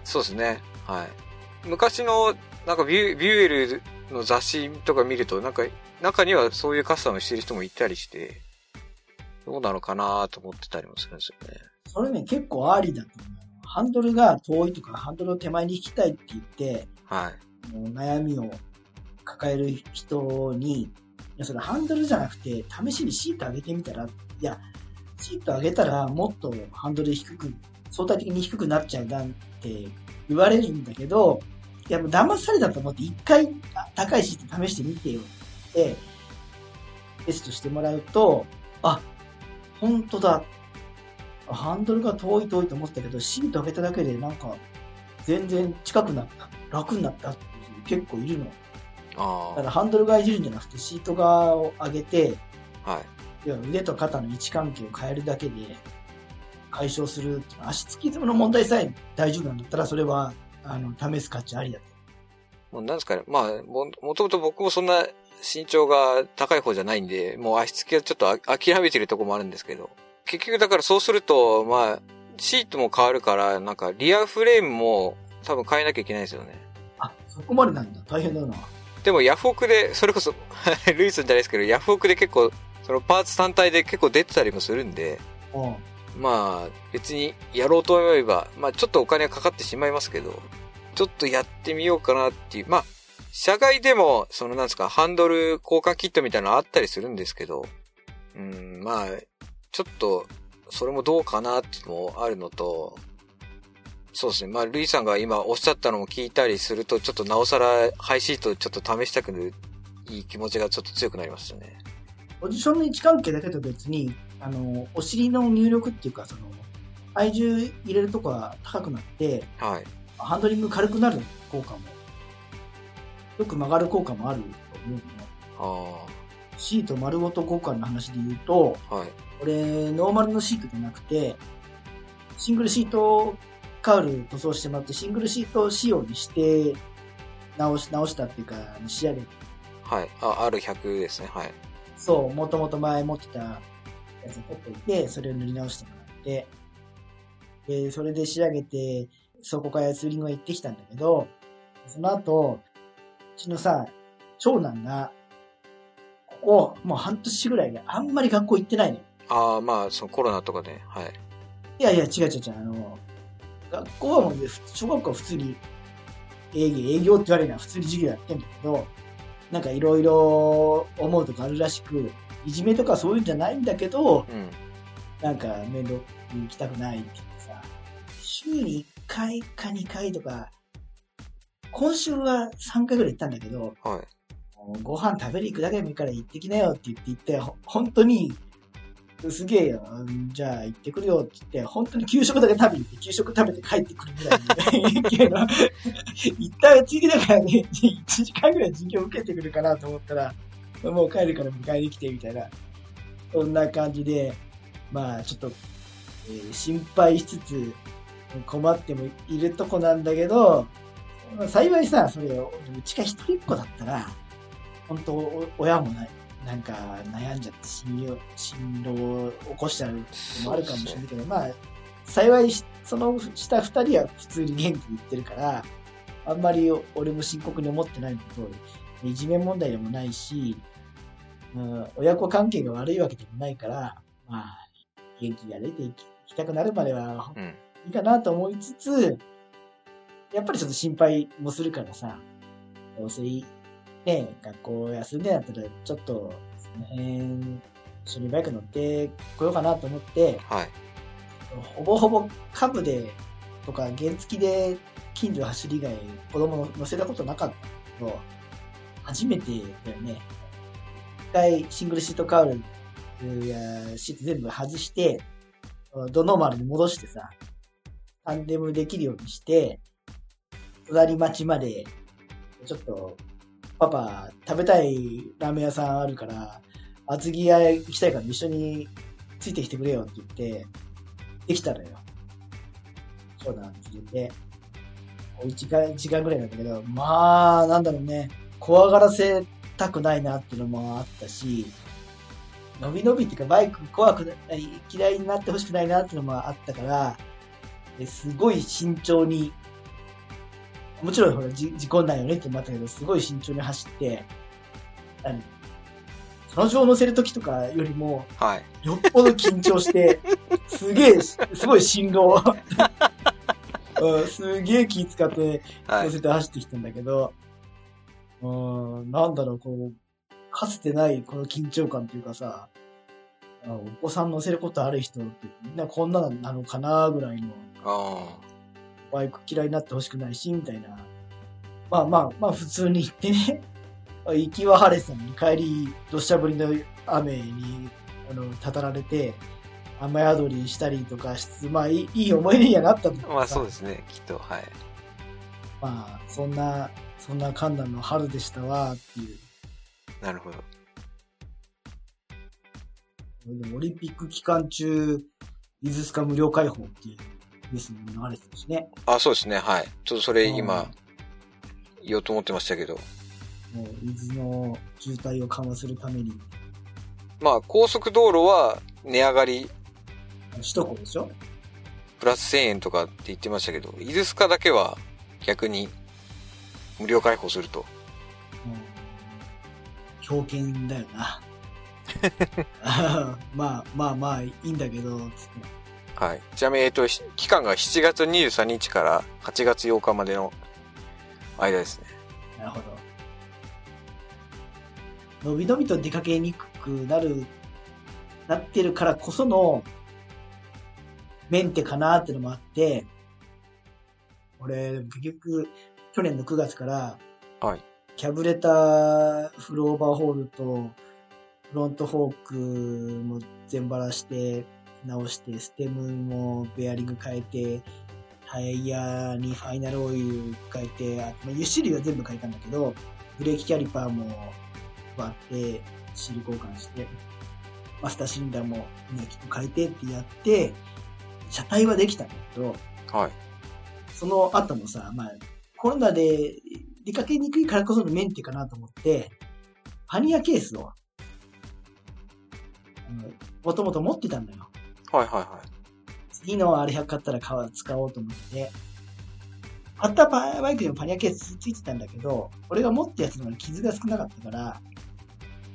[0.04, 0.60] そうですね。
[0.86, 1.68] はい。
[1.68, 3.82] 昔の、なんかビュー、ビューエル
[4.12, 5.64] の雑誌とか見ると、なんか、
[6.00, 8.40] 中にはそういうカスタムしてる人もいたりして、
[9.46, 11.58] どうなのかなと思ってたりもするんですよね。
[11.88, 13.66] それね、結構ありだと思う。
[13.66, 17.51] ハンドルが遠いとか、ハンドルを手前に引きたいって言って、はい。
[17.70, 18.50] 悩みを
[19.24, 20.90] 抱える人に、い
[21.36, 24.08] や、それハンドルじゃなくて、試しにシート上げてみたら、い
[24.40, 24.58] や、
[25.18, 27.52] シート上げたらもっとハンドル低く、
[27.90, 29.88] 相対的に低くなっちゃうなんて
[30.28, 31.40] 言われるんだけど、
[31.88, 33.48] いや、もう騙されたと思って一回
[33.94, 35.96] 高いシート試してみてよって、
[37.26, 38.46] テストしてもらうと、
[38.82, 39.00] あ、
[39.80, 40.42] 本当だ。
[41.48, 44.56] ハンドルが遠い遠いと思ってたけど、シート上げただけでなんか、
[45.24, 46.48] 全然近くなった。
[46.70, 47.36] 楽になったっ
[47.86, 48.46] 結構いるの。
[49.16, 52.36] あだからハンドル側いじるんじゃなくて、シート側を上げて、
[52.84, 52.92] あ。
[52.92, 53.02] はい。
[53.44, 55.76] いや腕と肩の位置関係を変えるだけで
[56.70, 60.32] 解消する足つきの問題さえ大丈夫なんだったら、それは、
[60.64, 61.84] あの、試す価値ありだと。
[62.72, 63.22] もうなんですかね。
[63.26, 65.06] まあ、も、もともと僕もそんな
[65.42, 69.90] 身長が高い方じゃないんで、もう足つきはちょっとあ諦めてるとこもあるんですけど。
[70.24, 71.98] 結局だからそうすると、まあ、
[72.38, 76.61] シートも変わるから、なんかリアフレームも多分変えなきゃいけないですよね。
[77.32, 78.00] あ、そこまでなんだ。
[78.06, 78.54] 大変だな。
[79.02, 80.34] でもヤフオクで、それこそ、
[80.96, 82.52] ルイスじゃないですけど、ヤフオクで結構、
[82.84, 85.20] そのパーツ単体で結構出てたりもするんで、
[85.52, 85.76] うん。
[86.16, 90.40] まあ、別にやろうと思えば、まあちょっとお金はかかってしまいますけど、
[90.94, 92.66] ちょっとやってみようかなっていう。
[92.68, 92.84] まあ、
[93.32, 97.66] 社外でも、そのなんですか、ハンドル交換キットみたいなのあったりするんですけど、
[98.36, 99.06] うん、まあ、
[99.72, 100.26] ちょっと、
[100.70, 102.98] それもどうかなっていうのもあるのと、
[104.12, 104.52] そうですね。
[104.52, 109.54] まあ、ルイさんが今おっしゃったのも聞いたりすると、ちょっとなおさらハイシートちょっと試したくなる、
[110.08, 111.78] いい気持ちがちょっと強くなりましたね。
[112.40, 116.40] ポジションの位置関係だけと別に、あの、お尻の入力っていうか、その、
[117.14, 119.84] 体重入れるとこが高くなって、はい。
[120.18, 121.20] ハンドリング軽くなる
[121.50, 121.80] 効果も、
[123.38, 124.46] よく曲がる効果もあると
[124.86, 125.00] 思う
[125.98, 126.06] の。
[126.06, 126.12] あ
[126.58, 129.08] シート丸ごと交換の話で言うと、あ、はい。
[129.40, 131.36] これ、ノーマルのシートじゃなくて、
[132.36, 133.36] シングルシート
[133.82, 136.74] カウル塗装してもらって、シングルシート仕様にして、
[137.58, 138.54] 直し、直したっていうか、
[138.86, 139.26] 仕上げて、
[139.82, 140.08] はい。
[140.20, 141.28] あ、R100 ですね。
[141.28, 141.52] はい。
[141.96, 143.60] そう、もともと前持ってたや
[144.30, 146.46] つを取っておいて、それを塗り直してもらって、
[147.66, 149.08] で、それで仕上げて、
[149.42, 151.26] そこからツーリングは行ってきたんだけど、
[151.86, 152.60] その後、
[153.36, 153.86] うちのさ、
[154.38, 155.12] 長男が、
[156.26, 159.04] ここ、もう半年ぐらいであんまり学校行ってないのよ。
[159.28, 161.12] ああ、まあ、そのコロナとかで、はい。
[161.78, 162.98] いやいや、違う違う違う、あの、
[163.72, 165.56] 学校はもうね、小学校は普通に
[166.54, 168.86] 営業、営業って言われるのは普通に授業やってんだけど、
[169.50, 172.10] なんかいろいろ思うとこあるらしく、
[172.44, 174.50] いじめとかそういうんじゃないんだけど、うん。
[175.22, 175.94] なんか面倒
[176.34, 177.62] に行きたくないって言ってさ、
[178.20, 180.50] 週に1回か2回とか、
[181.70, 184.82] 今週は3回ぐらい行ったんだけど、はい。
[184.82, 188.32] ご飯食べに行くだけでもいいから行ってきなよって言って行って、ほ本当に、
[189.30, 189.82] すげえよ、
[190.32, 195.46] じゃあ行ってくるよって言って、本当に給食だけ食べに行って、給食食べて帰ってくるぐらいの。
[196.38, 200.34] 行った次だからね、1時間ぐらい授業受けてくるかなと思ったら、
[200.82, 202.48] もう帰るから迎えに来てみたいな、
[203.32, 204.32] そんな感じで、
[204.90, 205.52] まあちょっと、
[206.28, 207.72] えー心配しつつ、
[208.46, 210.66] 困ってもいるとこなんだけど、
[211.48, 212.48] 幸いさ、それ、う
[212.84, 214.08] ちが一人っ子だったら、
[214.88, 216.08] 本当親もない。
[216.46, 216.72] なんか
[217.12, 219.98] 悩んじゃって進路進路を起こしちゃうの
[220.44, 221.48] もあるかもしれないけど、まあ、
[222.04, 225.64] 幸いしその下二人は普通に元気にいってるから、
[226.26, 228.48] あんまり俺も深刻に思ってないのと、
[229.04, 230.56] いじめ問題でもないし、
[231.54, 233.96] うん、親子関係が悪いわけでもないから、
[234.28, 234.58] まあ、
[235.20, 235.94] 元気が出てい
[236.26, 237.54] きたくなるまではうん。
[237.86, 239.18] いいかなと思いつつ、
[240.32, 242.18] やっぱりちょっと心配もするからさ、
[242.98, 243.44] どうせいい、
[244.04, 247.60] ね、学校休んでんだったら、ちょっと、その辺、
[248.04, 250.68] 一緒にバイク乗ってこようかなと思って、はい。
[251.76, 253.12] ほぼほぼ株で、
[253.64, 254.76] とか原付で
[255.14, 255.94] 近所走り以外、
[256.32, 257.54] 子供乗せたことなかった
[257.98, 258.18] けど、
[259.02, 259.52] 初めて
[259.84, 260.20] だよね。
[261.30, 262.60] 一回シングルシートカウ
[263.22, 265.20] ルやシート全部外して、
[266.10, 267.30] ドノーマルに戻してさ、
[268.24, 269.80] タンデムできるようにして、
[270.88, 271.84] 隣町まで、
[272.64, 273.16] ちょっと、
[273.82, 276.60] パパ、食べたいラーメン屋さんあるから、
[277.08, 278.88] 厚木屋行きたいから一緒に
[279.40, 280.66] ついてきてくれよって言って、
[281.48, 281.88] できたのよ。
[283.42, 284.32] そうだって言って、
[285.42, 289.44] 1時間、時間ぐらいなんだけど、まあ、なんだろうね、怖がらせ
[289.76, 291.66] たくないなっていうのもあったし、
[292.80, 297.16] 伸び伸びっていうかバイク怖くない、嫌いになってほしくないなっていうのもあったから、
[298.06, 299.52] すごい慎重に、
[301.02, 304.24] もちろんほら、じ事故んないよねって思ったけど、すごい慎重に走って、
[305.22, 305.42] 何
[306.48, 308.86] その上乗せるときとかよりも、はい。
[308.86, 310.20] よっぽど緊張して、
[310.68, 312.42] すげえ、すごい振動。
[314.00, 316.06] うん、すげえ気使ってはい。
[316.06, 317.32] 乗せて走ってきたんだけど、
[318.42, 318.48] う
[319.04, 319.92] ん、なんだろう、こう、
[320.50, 322.68] かつてないこの緊張感というかさ、
[323.64, 327.48] あお子さん乗せることある人ってみんなこんなのなのかなぐらいの、
[327.84, 328.38] あ
[329.12, 330.88] バイク嫌いになってほしくないし、みたいな。
[331.90, 333.62] まあまあ、まあ普通に行ってね、
[334.26, 336.74] 行きは晴れてたのに帰り、土砂降りの
[337.06, 337.90] 雨に、
[338.30, 339.34] あの、たたられて、
[340.00, 343.28] 雨宿りしたりとかしつつ、まあいいいい思い出にはなったんだけあ。
[343.28, 344.38] どまあそうさですね、きっと。
[344.38, 344.64] はい。
[345.80, 349.38] まあ、そんな、そんな寒暖の春でしたわ、っていう。
[350.24, 350.58] なるほど。
[353.74, 355.18] オリンピック期間中、
[355.82, 357.18] 伊豆スカ無料開放っていう
[357.72, 358.88] ニュースにも流れてたしね。
[359.06, 359.88] あ、そうですね、はい。
[360.04, 360.90] ちょっとそれうん今、
[362.04, 362.94] 言おうと思ってましたけど。
[363.74, 366.32] もう伊豆の渋滞を緩和するために、
[367.40, 369.70] まあ、高速道路は値上がり
[370.56, 371.30] 首都高でしょ？
[372.20, 374.98] プラス1000円とかって言ってましたけど、伊豆スカだけは
[375.44, 375.88] 逆に
[377.00, 377.80] 無料開放すると。
[377.80, 378.76] もう、
[380.20, 381.40] 強権だよな。
[383.54, 385.32] まあまあまあいいんだけど、つって
[386.16, 386.40] はい。
[386.56, 390.52] ちなみに、えっと、し期間が7月23日から8月8日までの
[391.58, 392.06] 間ですね。
[392.58, 393.02] なるほど。
[395.50, 397.44] のびのびと出かけにくくなる、
[398.46, 399.82] なってるからこその、
[401.50, 403.04] メンテかなってのもあって、
[404.60, 405.68] 俺、結局、
[406.12, 407.18] 去年の9月から、
[407.60, 407.80] はい。
[408.16, 410.90] キャブレターフルオーバーホールと、
[411.70, 412.54] フロントフォーク
[413.24, 414.64] も全バラして、
[415.04, 417.82] 直して、ステムもベアリング変えて、
[418.50, 422.94] タイヤにファイナルオイル変えて、あまあ、油脂類は全部変えたんだけど、
[423.38, 424.52] ブレーキキャリパーも
[425.16, 425.82] 割って、
[426.14, 427.06] シール交換して、
[428.02, 430.72] マスターシリンダーもみんなきっと変えてってやって、
[431.50, 432.76] 車体はできたんだけど、
[433.12, 433.30] はい。
[434.12, 435.32] その後もさ、まあ、
[435.78, 436.54] コロナで
[437.04, 439.30] 出かけにくいからこそのメンテかなと思って、
[440.06, 440.90] パニアケースを
[443.64, 444.68] もともと持ってたんだよ。
[445.12, 446.32] はいはいはい。
[446.32, 448.70] 次のあれ100買ったら買わ使おうと思って。
[449.98, 454.80] 買ったババイクにもパニアケースついてたんだけど、俺が持ったやつの傷が少なかったから、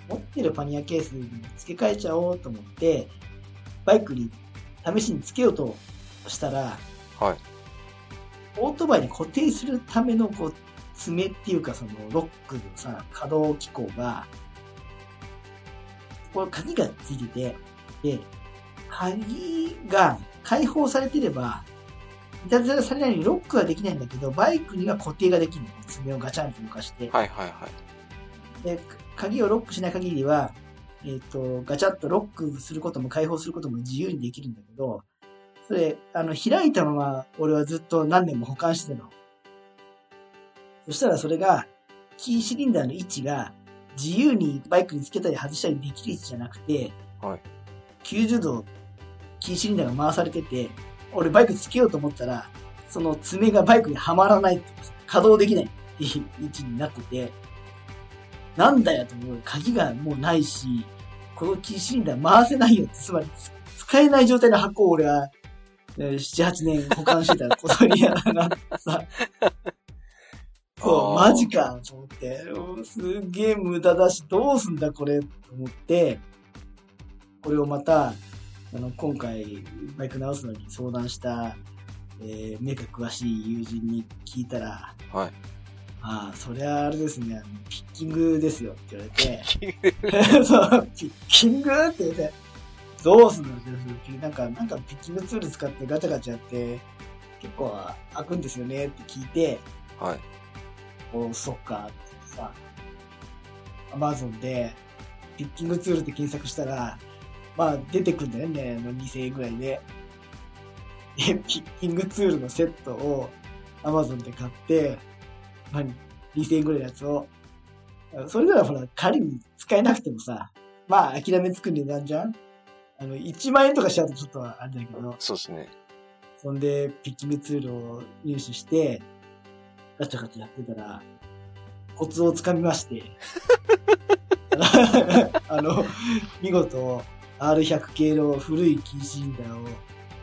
[0.09, 3.07] 持ってるパニアケースに付け替えちゃおうと思って、
[3.85, 4.29] バイクに
[4.85, 5.77] 試しにつけようと
[6.27, 6.77] したら、
[7.19, 7.37] はい。
[8.57, 10.53] オートバイに固定するためのこう
[10.95, 14.25] 爪っていうかそのロックのさ、可動機構が、
[16.33, 17.55] これ鍵がついてて、
[18.03, 18.19] で、
[18.89, 21.63] 鍵が開放されてれば、
[22.45, 25.69] いたずらされないようにロックはできないんだけど、バイクには固定ができるの。
[25.85, 27.09] 爪をガチャンと動かして。
[27.09, 27.67] はいはいは
[28.63, 28.63] い。
[28.63, 28.79] で、
[29.15, 30.51] 鍵をロックしない限りは、
[31.05, 35.03] えっ、と、ガチャッとロックすることも開放することも自由にできるんだけど、
[35.67, 39.09] それ、あの、開いたまま俺はずっと何年も保管してたの。
[40.85, 41.67] そしたらそれが、
[42.17, 43.51] キーシリンダーの位置が
[44.01, 47.39] 自由にバイクにつけたり外したりできる位置じゃなくて、はい
[48.07, 48.65] 90度
[49.39, 50.69] キーシリンダーが回されてて、
[51.13, 52.49] 俺バイクつけようと思ったら、
[52.89, 54.61] その爪がバイクにはまらない
[55.05, 55.65] 稼働できない。
[55.65, 57.31] っていう位置になってて、
[58.55, 59.41] なんだよと思う。
[59.43, 60.67] 鍵がもうないし、
[61.35, 65.29] このキーシリンダー回せないよって、つまりつ使えない状態の箱を俺は、
[65.97, 67.55] えー7、8年保管してた。
[67.57, 69.03] ことになってさ、
[70.79, 76.19] そう、マジかと思って、うんすっげえ無駄だし、どうすんだこれと思って、
[77.43, 78.13] これをまた、
[78.75, 79.63] あの、今回、
[79.97, 81.55] バイク直すのに相談した、
[82.21, 85.31] えー、目が詳しい友人に聞いたら、はい。
[86.01, 92.33] ああ、そりゃあれですね、あのピッキングですよって言われて、 そう、ピッキングって言って、
[93.03, 96.79] どうすんのってなんか、なんかピッキングツール使ってガチャガチャやって、
[97.39, 97.77] 結構
[98.13, 99.59] 開くんですよねって聞いて、
[99.99, 100.19] はい。
[101.13, 102.51] おそっかってさ、
[103.93, 104.73] アマゾンで、
[105.37, 106.97] ピッキングツールって検索したら、
[107.57, 109.81] まあ出てくんだよね、あの2000円ぐらいで。
[111.17, 113.29] で、ピッキングツールのセットを
[113.83, 114.97] アマゾンで買って、
[115.71, 115.83] まあ、
[116.35, 117.27] 2000円ぐらいのやつを、
[118.27, 120.51] それならほら、仮に使えなくてもさ、
[120.87, 122.33] まあ諦めつく値段じゃん
[122.99, 125.69] あの、1万円とかしちゃうとちょっとあれだけど、そうですね。
[126.37, 129.01] そんで、ピッキングツールを入手して、
[129.97, 131.01] ガチャガチャやってたら、
[131.95, 133.03] コツをつかみまして、
[135.49, 135.83] あの、
[136.41, 137.03] 見事、
[137.39, 139.67] R100 系の古いキーシリンダーを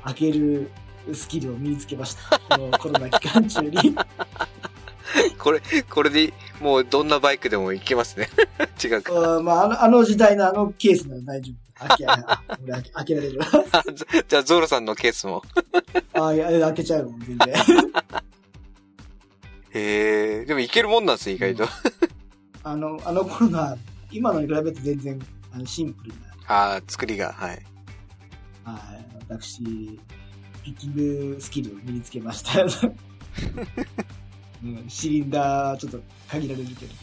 [0.05, 0.71] 開ける
[1.13, 2.39] スキルを身につけました。
[2.39, 3.95] このコロナ期間中に。
[5.39, 8.29] これ、これで、もうどんなバイクでも行けますね。
[8.83, 9.41] 違うか。
[9.41, 11.65] まあ、あの、あの時代のあのケースなら大丈夫。
[11.87, 12.05] 開け、
[12.73, 13.41] 開け開けられる。
[14.29, 15.43] じゃあ、ゾロさんのケースも。
[16.15, 17.55] あいや開けちゃうもん、全然。
[19.71, 21.69] へえ、でも行けるもんなんですね、意外と。
[22.63, 23.77] あの、あの頃のは、
[24.11, 25.21] 今のに比べて全然
[25.53, 27.63] あのシンプルなああ、作りが、はい。
[28.65, 29.99] はい、私、ピ
[30.71, 30.95] ッキン
[31.35, 32.63] グスキルを身につけました。
[34.63, 36.95] うん、シリンダー、ちょっと限られるけど。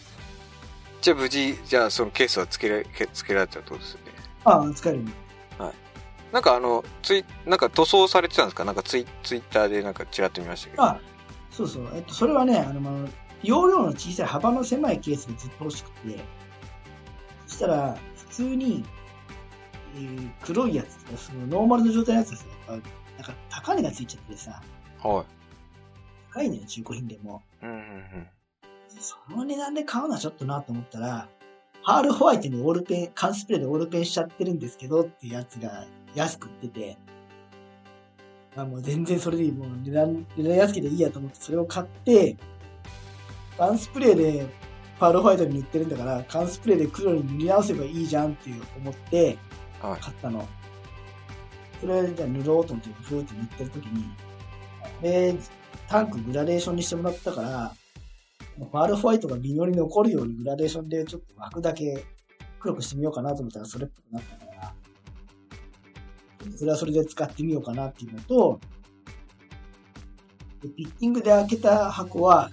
[1.01, 4.11] じゃあ無事、じゃあそのケースはつけられ、けつけられたってことですよね。
[4.45, 5.11] ああ、使えるね。
[6.31, 8.63] なんかあの、ツイ、なんか塗装されてたんですか？
[8.63, 10.83] なんかツイ、ツイッターでなんかチラッと見ましたけど。
[10.83, 10.99] あ、
[11.51, 11.89] そうそう。
[11.93, 13.09] えっと、それはね、あの、まあ
[13.43, 16.23] 容量の小さい幅の狭いケースがずっと欲しくて、
[17.47, 19.00] そしたら、普通に、えー
[20.41, 22.47] 黒いやつとか、そのノーマルの状態のやつですよ。
[22.67, 24.61] やっぱなんか高値がついちゃってさ、
[25.03, 25.25] はい。
[26.33, 27.41] 高いのよ、中古品でも。
[27.61, 28.27] うんうんうん。
[28.99, 31.29] その値段で買うのはちょっとなと思ったら、
[31.83, 36.97] パールホワイトにオールペン、缶スプレーでオールペンしちゃってるんですけどっていうやつが安く売ってて、
[38.55, 39.51] あもう全然それでいい。
[39.51, 42.37] もう値段、値段安けでいいやと思ってそれを買って、
[43.57, 44.47] 缶スプレーで
[44.99, 49.37] パールホワイトに塗ってるんだから、缶スプレーで黒に塗り直せばいいじゃんっていう思って
[49.81, 50.47] 買ったの。
[51.79, 54.05] それじゃあ塗ろうと思って、ふーって塗ってる時に、
[55.01, 55.35] で、
[55.89, 57.73] タンクグラデーションにしてもらったから、
[58.71, 62.05] パールホワイトが微妙に残るようにグラデーションでちょっと枠だけ
[62.59, 64.73] 黒くしてみようかなと思ったらそれっぽくなったから、
[66.55, 68.59] それはそれで使ってみようかなっていうのと、
[70.61, 72.51] でピッキングで開けた箱は、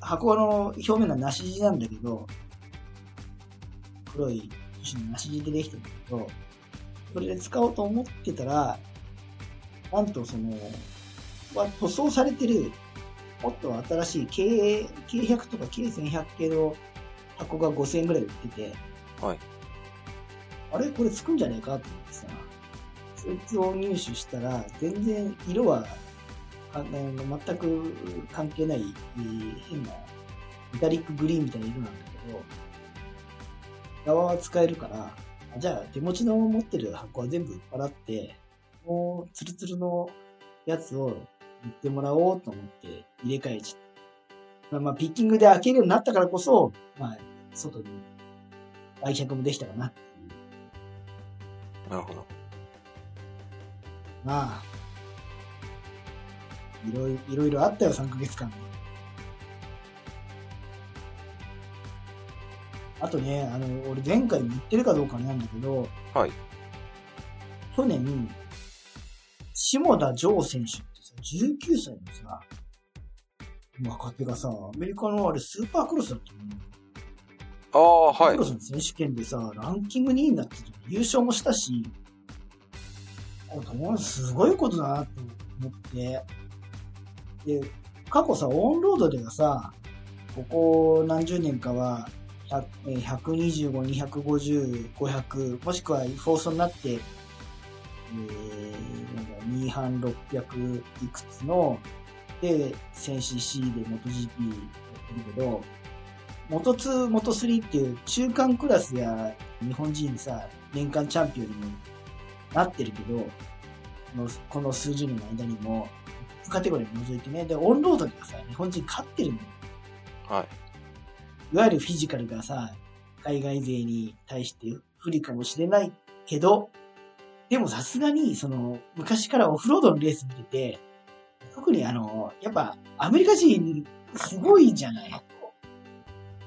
[0.00, 2.26] 箱の表面が梨地なんだけど、
[4.12, 4.50] 黒い
[4.82, 6.30] 樹脂の梨地でできてるんだけど、
[7.14, 8.78] それで使おうと思ってたら、
[9.92, 10.52] なんとその、
[11.54, 12.72] は塗装されてる、
[13.42, 16.74] もっと新しい K、K100 とか K1100 系の
[17.36, 18.72] 箱が5000円ぐらいで売ってて、
[19.20, 19.38] はい。
[20.72, 20.88] あれ？
[20.90, 22.26] これつくんじゃねえかと思ってさ、
[23.16, 25.86] そいつを入手したら、全然色は、
[26.72, 27.92] あの全く
[28.32, 28.82] 関係ない、
[29.18, 29.90] えー変な、
[30.72, 31.90] メタリックグリーンみたいな色なんだ
[32.26, 32.42] けど、
[34.04, 35.14] 側は使えるから、
[35.58, 38.36] じゃあ手持ちの持ってる箱は全部売っ払って、
[38.86, 40.10] もうツルツルの
[40.66, 41.10] やつを売
[41.68, 43.80] ってもらおうと思って入れ替えちゃっ
[44.70, 44.76] た。
[44.76, 47.18] まあ、まあ、ピッキングで開けるようになったからこそ、まあ、
[47.52, 47.84] 外に
[49.02, 50.02] 売却もできたかなってい
[51.88, 51.90] う。
[51.90, 52.24] なるほど。
[54.24, 54.62] まあ、
[56.88, 58.50] いろいろ、いろいろあったよ、3ヶ月間。
[63.02, 66.32] あとね、あの、俺前回言ってるかどうかなんだけど、はい。
[67.76, 68.28] 去年、
[69.52, 72.40] 下田城選手ってさ、19歳のさ、
[73.88, 76.56] 若手がさ、アメリカのあれスーパークロスだったのね。
[77.72, 78.44] ああ、はいクロ。
[78.44, 81.82] スの選手権でさ、ランキング2位になってて優勝もしたし、
[83.50, 85.10] あすごいことだなと
[85.60, 86.22] 思って。
[87.44, 87.60] で、
[88.08, 89.72] 過去さ、オンロードではさ、
[90.36, 92.21] ここ何十年かは、100えー
[92.84, 101.78] 125、250、500、もしくはフォースになって、えー、なんか2班600いくつの、
[102.40, 105.62] で、1000cc で MotoGP やってるけど、
[106.50, 111.66] 元2、元3っていう中間クラスや日本人さ、年間チャンピオンにも
[112.52, 113.26] なってるけど、こ
[114.16, 115.88] のこの数十年の間にも、
[116.50, 119.42] カテゴリーを除いてね、で、オンロードではさ、日本人勝ってるのよ。
[120.28, 120.61] はい。
[121.52, 122.74] いわゆるフィジカルがさ、
[123.22, 125.92] 海外勢に対して不利かもしれない
[126.26, 126.70] けど、
[127.50, 130.78] でもさすがに、その、昔からオフロードのレース見てて、
[131.54, 135.10] 特にあの、やっぱアメリカ人すごいじゃない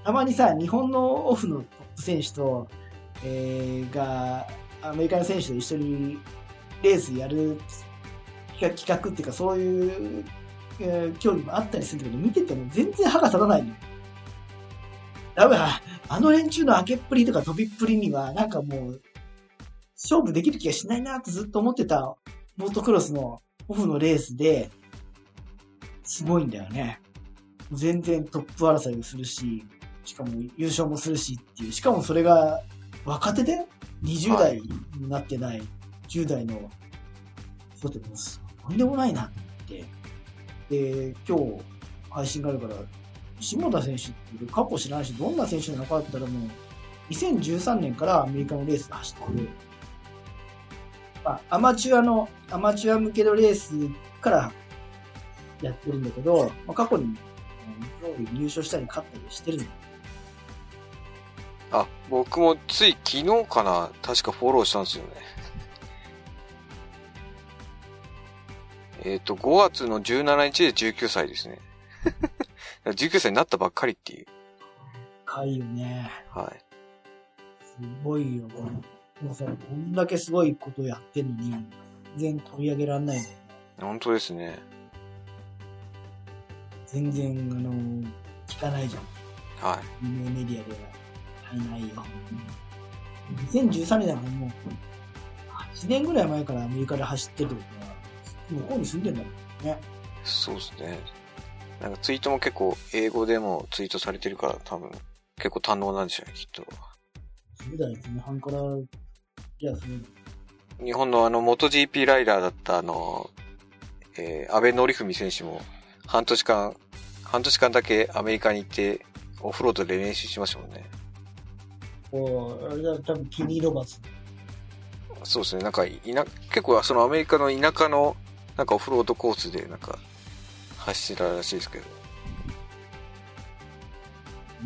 [0.04, 2.68] たまにさ、日本のオフのトップ選手と、
[3.24, 4.48] えー、が、
[4.82, 6.20] アメリカの選手と一緒に
[6.82, 7.60] レースやる
[8.60, 10.26] 企画っていうかそういう、
[10.80, 13.76] えー競技もあったりするけど、見てても全然歯が立たないのよ。
[15.36, 19.02] だから、あの連中の開けっぷりとか飛びっぷりには、なんかもう、
[19.96, 22.16] 勝負できる気がしないなってずっと思ってた、
[22.58, 24.72] モートクロスのオフのレースで、
[26.04, 27.02] すごいんだよね。
[27.72, 29.66] 全然トップ争いをするし、
[30.06, 32.62] しかも優勝もするしっていう、しかもそれが
[33.06, 33.66] 若手で
[34.04, 34.62] 20代
[34.98, 35.64] になってない
[36.08, 36.70] 10代の
[37.76, 39.32] 人ってもうとんでもないなっ
[39.68, 39.84] て。
[40.70, 41.62] で、今日
[42.10, 42.76] 配信があるから、
[43.46, 46.50] 下田選手って過去知らないし、どんな選手なのかって言ったらもう、
[47.12, 49.50] 2013年からアメリカのレースで走ってる。
[51.24, 53.74] まあ、アマチュアの、アマチュア向けのレース
[54.20, 54.52] から
[55.62, 57.16] やってるんだけど、まあ、過去に、
[58.34, 59.64] 入賞したり勝ったりしてるの。
[61.72, 65.12] あ、僕もつい昨日かな、確かフォローしたんですよね。
[69.04, 71.60] えっ、と、5月の17日で19歳ですね。
[72.86, 74.26] 19歳になったばっかりっていう。
[75.26, 76.10] かいよね。
[76.30, 76.60] はい。
[77.66, 79.22] すごいよ、これ。
[79.22, 81.52] でもさ、こんだけすごいことやってんのに、
[82.18, 83.38] 全然取り上げられないね。
[83.80, 84.60] 本当ですね。
[86.86, 87.74] 全然、あの、
[88.48, 89.04] 聞かないじゃん。
[89.70, 90.06] はい。
[90.06, 90.78] 有名メディアでは。
[91.52, 92.06] 足りないよ。
[93.52, 94.50] 2013年だからもう、
[95.74, 99.80] 8年ぐらい前からアメリカで走ってるってことは、向こうに住んでんだもんね。
[100.24, 101.25] そうですね。
[101.82, 104.92] なんかツイートも結構英語でもツイートされてるから多分
[105.38, 106.64] 結構堪能なんでしょうね、きっと。
[107.64, 108.60] 10代前半から、
[109.60, 113.30] じゃあその、日本のあの、元 GP ライダーだったあの、
[114.18, 115.62] えー、安倍則文選手も
[116.08, 116.76] 半年間、
[117.24, 119.06] 半年間だけアメリカに行って
[119.42, 120.86] オフロードで練習しましたもんね。
[122.12, 124.00] こう、あれだ、多分ケニー・ロバーツ。
[125.24, 125.64] そうですね。
[125.64, 128.16] なんか、いな、結構そのアメリカの田舎の、
[128.58, 129.98] なんかオフロードコースでなんか、
[130.86, 131.86] 走ってたらしいですけど。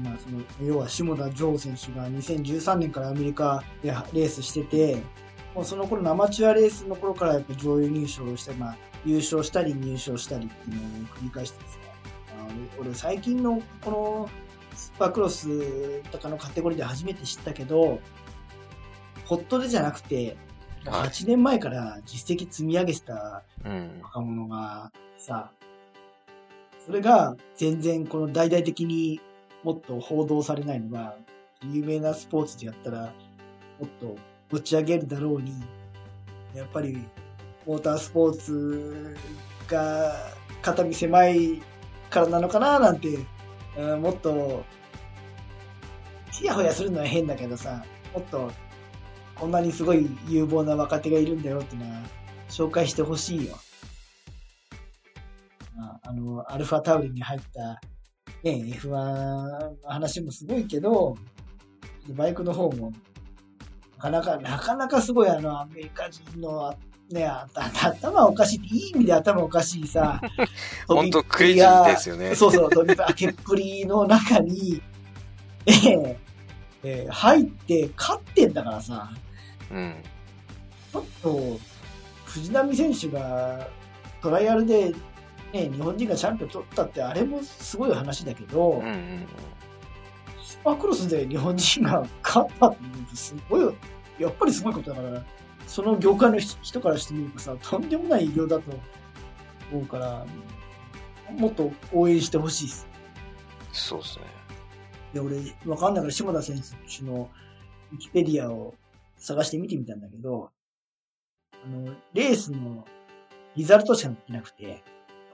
[0.04, 5.02] まあ、その、要は下田ジョー選手が2013年からアメリカでレースしてて、
[5.56, 11.84] もうその頃のアマチュアレースの頃からやっぱ上位入賞して、まあ、優勝したり入賞したりっていうのを繰り返してですね。
[12.40, 12.48] あ
[12.80, 14.30] 俺、最近のこの
[14.76, 18.00] スーパークロスとかのカテゴリーで初めて知ったけど、
[19.26, 20.38] ホットでじゃなくて、はい
[20.86, 24.00] 8年前から実績積み上げてたうん。
[24.02, 25.52] 若者がさ、
[26.90, 29.22] それが全然この大々的に
[29.64, 31.16] もっと報道されないのが、
[31.72, 33.14] 有名なスポーツでやったら
[33.80, 34.16] もっと
[34.50, 35.54] 持ち上げるだろうに、
[36.56, 36.98] やっぱり
[37.68, 39.16] モータースポーツ
[39.68, 40.16] が
[40.64, 41.62] 肩身狭い
[42.10, 43.20] からなのかななんて、
[43.78, 44.64] うんもっと、
[46.32, 47.86] ちやほやするのは変だけどさ、
[48.16, 48.52] もっと
[49.36, 52.02] こんなにすごい有望な若手がいるんだよっていうのは
[52.50, 53.60] 紹介してほしいよ。
[55.80, 57.80] まあ、あの、アルファタウリに入った、
[58.44, 61.16] ね、F1 の話もすごいけど、
[62.10, 62.92] バイクの方も、
[63.98, 66.76] なかなか、なかなかすごいあの、アメリカ人の、
[67.12, 70.22] ね、あ頭おかしい、いい意味で頭おかしいさ、
[70.88, 72.36] 本当クレイジーですよね。
[72.36, 74.82] そうそう、飛び開けっぷりの中に、
[75.66, 76.18] えー
[76.84, 79.10] えー入って勝ってんだからさ、
[79.72, 79.96] うん。
[80.92, 81.60] ちょっと、
[82.26, 83.68] 藤波選手が
[84.22, 84.94] トライアルで、
[85.54, 89.26] ね、日本人がチャンピオン取ったって、あれもすごい話だけど、うんうん
[90.50, 93.74] スーパークロスで日本人が勝ったってすごい、
[94.18, 95.24] やっぱりすごいことだから、
[95.68, 98.72] その業界の人からしてみるとさ、とんでもない偉業だと
[99.72, 100.26] 思うから、
[101.38, 102.88] もっと応援してほしいです。
[103.72, 104.26] そうですね。
[105.14, 106.60] で、俺、わかんないから、下田選
[106.98, 107.30] 手の
[107.92, 108.74] ウィキペディアを
[109.18, 110.50] 探して見てみたんだけど、
[111.64, 112.86] あの、レースの
[113.56, 114.84] リザルトしか載ってなくて、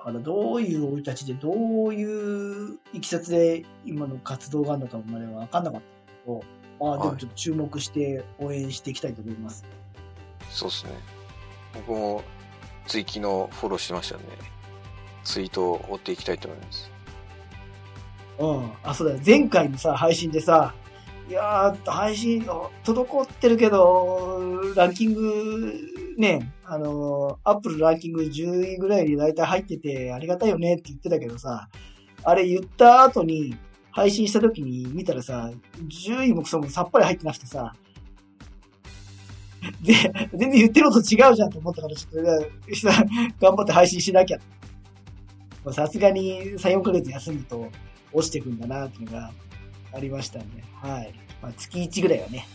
[0.06, 6.44] だからどういう生い立ちで、どういういきさつで今の活動があるのかまではわかんなかったけど、
[6.80, 9.66] まあでもちょっと注目して応援していきたいと思います。
[10.52, 10.92] そうですね。
[11.74, 12.24] 僕も
[12.86, 14.26] 追記のフォローしてましたんで、
[15.24, 16.92] ツイートを追っていきたいと思います。
[18.38, 18.72] うん。
[18.84, 19.22] あ、そうだよ。
[19.26, 20.76] 前回のさ、配信でさ、
[21.28, 25.74] いやー、配信、滞ってるけど、ランキング、
[26.20, 31.70] ね、あの、アップルランキング10位ぐらいに大体入ってて、ありがたいよねって言ってたけどさ、
[32.24, 33.56] あれ言った後に、
[33.92, 35.52] 配信した時に見たらさ、
[35.88, 37.74] 10位もクソもさっぱり入ってなくてさ、
[39.82, 39.94] で、
[40.34, 42.24] 全然言ってること違うじゃんと思ったから、ちょっ
[42.70, 43.04] と、さ
[43.40, 44.40] 頑張って配信しなきゃ。
[45.72, 47.70] さすがに3、4ヶ月休むと
[48.12, 49.32] 落ちてくんだなっていうのが
[49.94, 51.14] ありましたんで、はい。
[51.42, 52.48] まあ、月1ぐらいはね、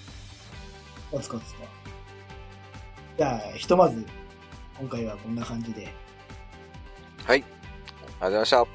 [1.11, 1.60] コツコツ。
[3.21, 4.03] じゃあ、ひとまず、
[4.79, 5.93] 今回はこんな感じで、
[7.23, 7.45] はい。
[7.45, 7.49] ありが
[7.99, 8.66] とうございました。